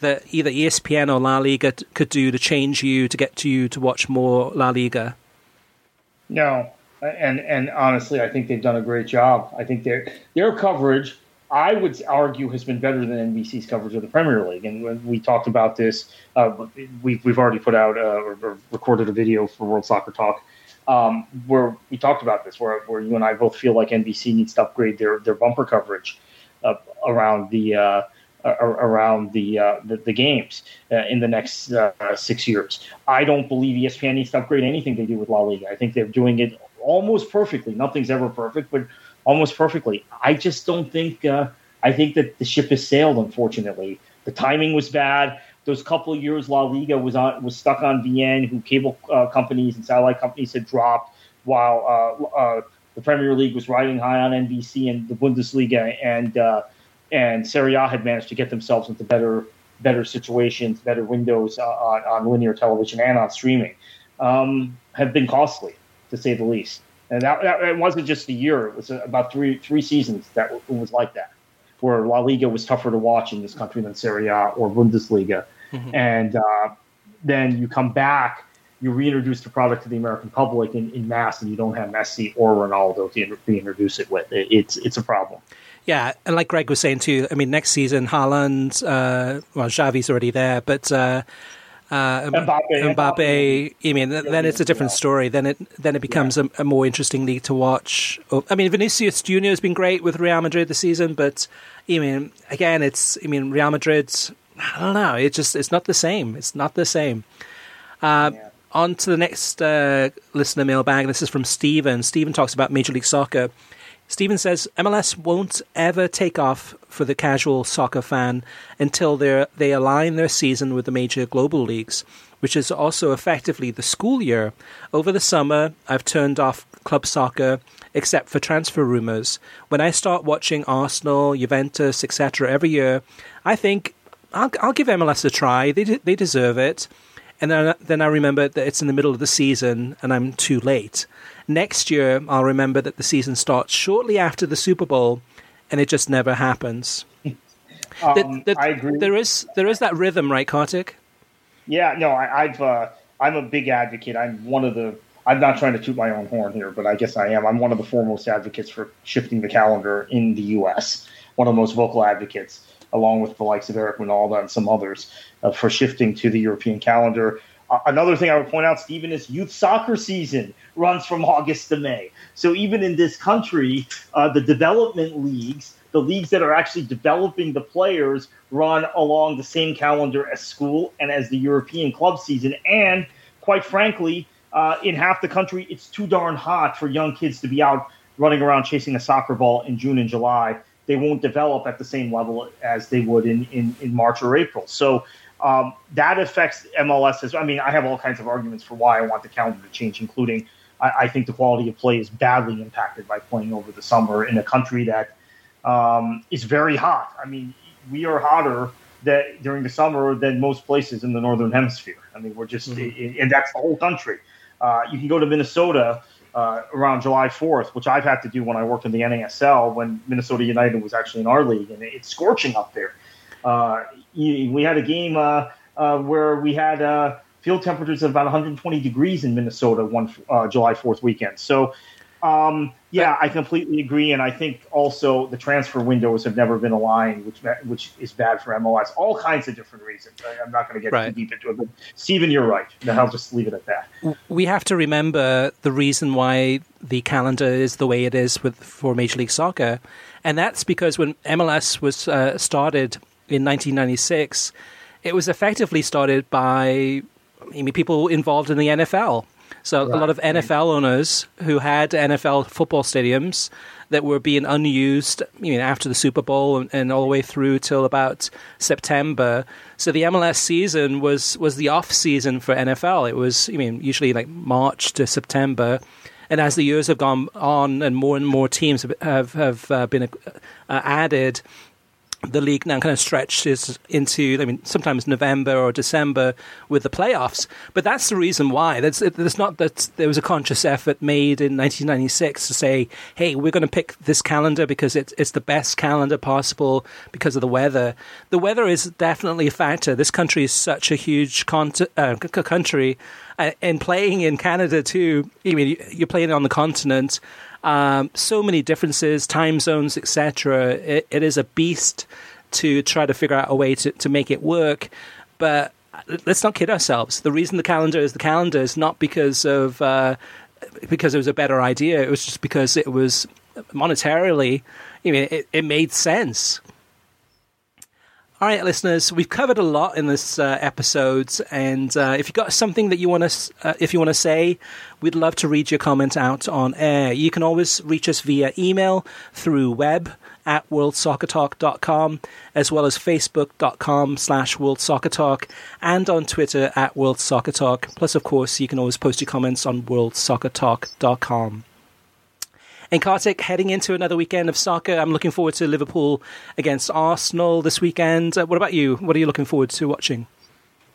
[0.00, 3.48] that either ESPN or La Liga t- could do to change you, to get to
[3.48, 5.16] you to watch more La Liga?
[6.28, 6.70] No.
[7.02, 9.54] And and honestly, I think they've done a great job.
[9.58, 11.18] I think their their coverage,
[11.50, 14.64] I would argue, has been better than NBC's coverage of the Premier League.
[14.64, 16.66] And when we talked about this, uh,
[17.02, 20.42] we, we've already put out uh, or, or recorded a video for World Soccer Talk
[20.86, 24.34] um, where we talked about this, where, where you and I both feel like NBC
[24.34, 26.18] needs to upgrade their, their bumper coverage
[26.62, 26.74] uh,
[27.06, 28.02] around the uh,
[28.44, 32.86] around the, uh, the, the games uh, in the next uh, six years.
[33.08, 35.68] I don't believe ESPN needs to upgrade anything they do with La Liga.
[35.68, 37.74] I think they're doing it almost perfectly.
[37.74, 38.86] Nothing's ever perfect, but
[39.24, 40.04] almost perfectly.
[40.22, 41.24] I just don't think.
[41.24, 43.18] I think that the ship has sailed.
[43.18, 47.82] Unfortunately, the timing was bad those couple of years La Liga was on was stuck
[47.82, 52.60] on beIN, who cable uh, companies and satellite companies had dropped, while uh, uh,
[52.94, 56.36] the Premier League was riding high on NBC and the Bundesliga and
[57.14, 59.46] and Serie A had managed to get themselves into better
[59.80, 63.74] better situations, better windows uh, on, on linear television and on streaming,
[64.20, 65.74] um, have been costly
[66.10, 66.82] to say the least.
[67.10, 70.50] And that, that it wasn't just a year; it was about three three seasons that
[70.52, 71.30] it was like that
[71.80, 75.44] where La Liga was tougher to watch in this country than Serie A or Bundesliga.
[75.70, 75.94] Mm-hmm.
[75.94, 76.70] And uh,
[77.22, 78.44] then you come back,
[78.80, 81.90] you reintroduce the product to the American public in, in mass, and you don't have
[81.90, 84.32] Messi or Ronaldo to reintroduce it with.
[84.32, 85.40] It, it's it's a problem.
[85.86, 90.08] Yeah, and like Greg was saying too, I mean, next season, Haaland, uh, well, Xavi's
[90.08, 91.22] already there, but uh,
[91.90, 95.28] uh, Mbappe, Mbappe, I mean, then it's a different story.
[95.28, 96.44] Then it then it becomes yeah.
[96.58, 98.18] a, a, more interesting league to watch.
[98.32, 101.46] Oh, I mean, Vinicius Junior has been great with Real Madrid this season, but
[101.88, 104.10] I mean, again, it's I mean, Real Madrid
[104.58, 105.14] I don't know.
[105.14, 106.36] It's just it's not the same.
[106.36, 107.24] It's not the same.
[108.02, 108.48] Uh, yeah.
[108.72, 111.06] On to the next uh, listener mailbag.
[111.06, 112.02] This is from Stephen.
[112.02, 113.50] Stephen talks about Major League Soccer.
[114.14, 118.44] Stephen says MLS won't ever take off for the casual soccer fan
[118.78, 122.04] until they align their season with the major global leagues,
[122.38, 124.52] which is also effectively the school year.
[124.92, 127.58] Over the summer, I've turned off club soccer
[127.92, 129.40] except for transfer rumors.
[129.68, 132.48] When I start watching Arsenal, Juventus, etc.
[132.48, 133.02] every year,
[133.44, 133.96] I think
[134.32, 135.72] I'll, I'll give MLS a try.
[135.72, 136.86] They they deserve it.
[137.40, 140.34] And then then I remember that it's in the middle of the season and I'm
[140.34, 141.08] too late.
[141.46, 145.20] Next year I'll remember that the season starts shortly after the Super Bowl,
[145.70, 147.04] and it just never happens.
[148.02, 148.14] Um,
[148.44, 148.98] the, the, I agree.
[148.98, 150.96] There is there is that rhythm, right, Kartik?
[151.68, 152.88] Yeah, no, I, have uh,
[153.20, 154.16] I'm a big advocate.
[154.16, 154.96] I'm one of the.
[155.26, 157.46] I'm not trying to toot my own horn here, but I guess I am.
[157.46, 161.08] I'm one of the foremost advocates for shifting the calendar in the U.S.
[161.36, 164.68] One of the most vocal advocates along with the likes of Eric Wynalda and some
[164.68, 165.10] others,
[165.42, 167.40] uh, for shifting to the European calendar.
[167.86, 171.76] Another thing I would point out, Stephen, is youth soccer season runs from August to
[171.76, 172.10] May.
[172.34, 177.52] So even in this country, uh, the development leagues, the leagues that are actually developing
[177.52, 182.54] the players, run along the same calendar as school and as the European club season.
[182.66, 183.06] And
[183.40, 187.48] quite frankly, uh, in half the country, it's too darn hot for young kids to
[187.48, 187.88] be out
[188.18, 190.56] running around chasing a soccer ball in June and July.
[190.86, 194.36] They won't develop at the same level as they would in, in, in March or
[194.36, 194.66] April.
[194.66, 195.04] So
[195.44, 197.22] um, that affects MLS.
[197.22, 199.62] As, I mean, I have all kinds of arguments for why I want the calendar
[199.62, 200.48] to change, including
[200.80, 204.24] I, I think the quality of play is badly impacted by playing over the summer
[204.24, 205.16] in a country that
[205.64, 207.14] um, is very hot.
[207.22, 207.54] I mean,
[207.92, 208.70] we are hotter
[209.02, 212.02] that during the summer than most places in the northern hemisphere.
[212.14, 213.20] I mean, we're just, mm-hmm.
[213.20, 214.18] and that's the whole country.
[214.62, 216.02] Uh, you can go to Minnesota
[216.34, 219.74] uh, around July 4th, which I've had to do when I worked in the NASL
[219.74, 222.94] when Minnesota United was actually in our league, and it's scorching up there.
[223.44, 223.84] Uh,
[224.14, 228.80] we had a game uh, uh, where we had uh, field temperatures of about 120
[228.80, 230.08] degrees in Minnesota one
[230.50, 231.38] July 4th weekend.
[231.38, 231.74] So,
[232.22, 236.72] um, yeah, I completely agree, and I think also the transfer windows have never been
[236.72, 238.92] aligned, which which is bad for MLS.
[238.96, 240.22] All kinds of different reasons.
[240.26, 241.08] I, am not going to get right.
[241.08, 242.66] too deep into it, but Stephen, you're right.
[242.88, 244.16] I'll just leave it at that.
[244.30, 248.56] We have to remember the reason why the calendar is the way it is with
[248.56, 249.80] for Major League Soccer,
[250.22, 252.96] and that's because when MLS was uh, started
[253.28, 254.52] in 1996,
[255.02, 257.02] it was effectively started by
[257.40, 259.26] I mean, people involved in the NFL.
[259.62, 259.94] So right.
[259.94, 263.50] a lot of NFL owners who had NFL football stadiums
[263.90, 267.22] that were being unused, you know, after the Super Bowl and, and, all the way
[267.22, 269.44] through till about September.
[269.76, 273.08] So the MLS season was was the off season for NFL.
[273.08, 275.80] It was, I mean, usually like March to September.
[276.30, 279.70] And as the years have gone on, and more and more teams have have, have
[279.70, 280.08] uh, been uh,
[280.68, 281.40] added,
[282.26, 286.34] the league now kind of stretches into, I mean, sometimes November or December
[286.68, 287.46] with the playoffs.
[287.72, 288.80] But that's the reason why.
[288.80, 293.34] That's it's not that there was a conscious effort made in 1996 to say, "Hey,
[293.34, 297.40] we're going to pick this calendar because it's it's the best calendar possible because of
[297.40, 297.94] the weather."
[298.30, 299.94] The weather is definitely a factor.
[299.94, 302.98] This country is such a huge uh, country,
[303.38, 305.30] uh, and playing in Canada too.
[305.44, 307.20] I mean, you're playing on the continent.
[307.64, 310.74] Um, so many differences, time zones, etc.
[310.74, 312.06] It, it is a beast
[312.52, 314.90] to try to figure out a way to, to make it work.
[315.38, 315.72] But
[316.26, 317.22] let's not kid ourselves.
[317.22, 320.16] The reason the calendar is the calendar is not because of uh,
[320.88, 322.02] because it was a better idea.
[322.02, 323.26] It was just because it was
[323.72, 324.62] monetarily,
[325.04, 326.60] I mean, it, it made sense.
[328.44, 332.34] All right, listeners, we've covered a lot in this uh, episode, and uh, if you've
[332.34, 334.58] got something that you want to, uh, if you want to say,
[335.00, 337.10] we'd love to read your comment out on air.
[337.10, 340.12] You can always reach us via email through web
[340.44, 342.20] at worldsoccertalk.com,
[342.54, 345.48] as well as facebook.com slash worldsoccertalk,
[345.80, 347.96] and on Twitter at worldsoccertalk.
[347.96, 351.64] Plus, of course, you can always post your comments on worldsoccertalk.com.
[352.94, 356.22] And Kartik, heading into another weekend of soccer, I'm looking forward to Liverpool
[356.56, 358.38] against Arsenal this weekend.
[358.38, 358.94] Uh, what about you?
[358.98, 360.28] What are you looking forward to watching?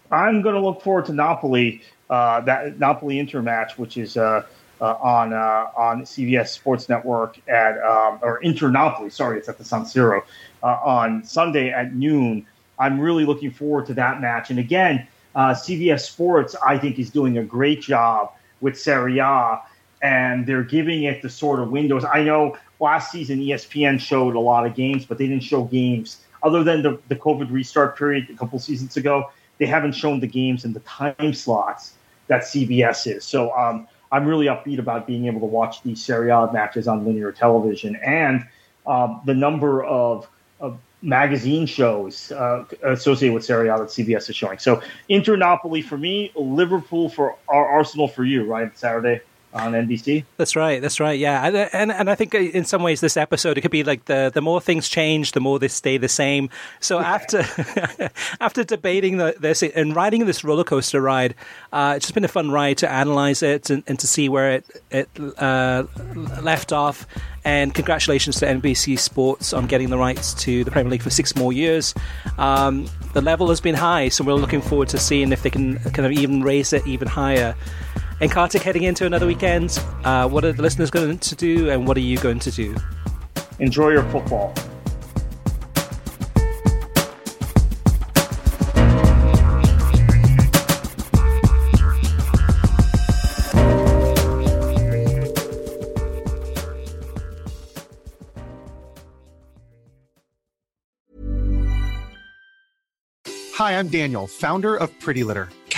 [0.09, 4.45] I'm going to look forward to Napoli, uh, that Napoli Inter match, which is uh,
[4.79, 9.09] uh, on uh, on CBS Sports Network at um, or Inter Napoli.
[9.09, 10.23] Sorry, it's at the San Siro
[10.63, 12.45] uh, on Sunday at noon.
[12.79, 14.51] I'm really looking forward to that match.
[14.51, 18.31] And again, CBS Sports, I think, is doing a great job
[18.61, 19.59] with Serie A
[20.01, 22.05] and they're giving it the sort of windows.
[22.05, 26.21] I know last season ESPN showed a lot of games, but they didn't show games
[26.43, 29.31] other than the, the COVID restart period a couple seasons ago.
[29.57, 31.93] They haven't shown the games in the time slots
[32.27, 33.25] that CBS is.
[33.25, 37.05] So um, I'm really upbeat about being able to watch these Serie A matches on
[37.05, 38.45] linear television and
[38.87, 40.27] um, the number of,
[40.59, 44.59] of magazine shows uh, associated with Serie A that CBS is showing.
[44.59, 48.75] So Inter Napoli for me, Liverpool for Arsenal for you, right?
[48.77, 49.21] Saturday
[49.53, 50.25] on NBC.
[50.37, 50.81] That's right.
[50.81, 51.17] That's right.
[51.17, 54.05] Yeah, and, and and I think in some ways this episode it could be like
[54.05, 56.49] the the more things change, the more they stay the same.
[56.79, 57.39] So after
[58.39, 61.33] after debating the, this and riding this roller coaster ride,
[61.73, 64.51] uh, it's just been a fun ride to analyze it and, and to see where
[64.51, 65.85] it it uh,
[66.41, 67.07] left off.
[67.45, 71.35] And congratulations to NBC Sports on getting the rights to the Premier League for six
[71.35, 71.95] more years.
[72.37, 75.79] Um, the level has been high, so we're looking forward to seeing if they can
[75.79, 77.55] kind of even raise it even higher.
[78.21, 81.87] And Kartik, heading into another weekend, uh, what are the listeners going to do and
[81.87, 82.75] what are you going to do?
[83.59, 84.53] Enjoy your football.
[103.53, 105.49] Hi, I'm Daniel, founder of Pretty Litter.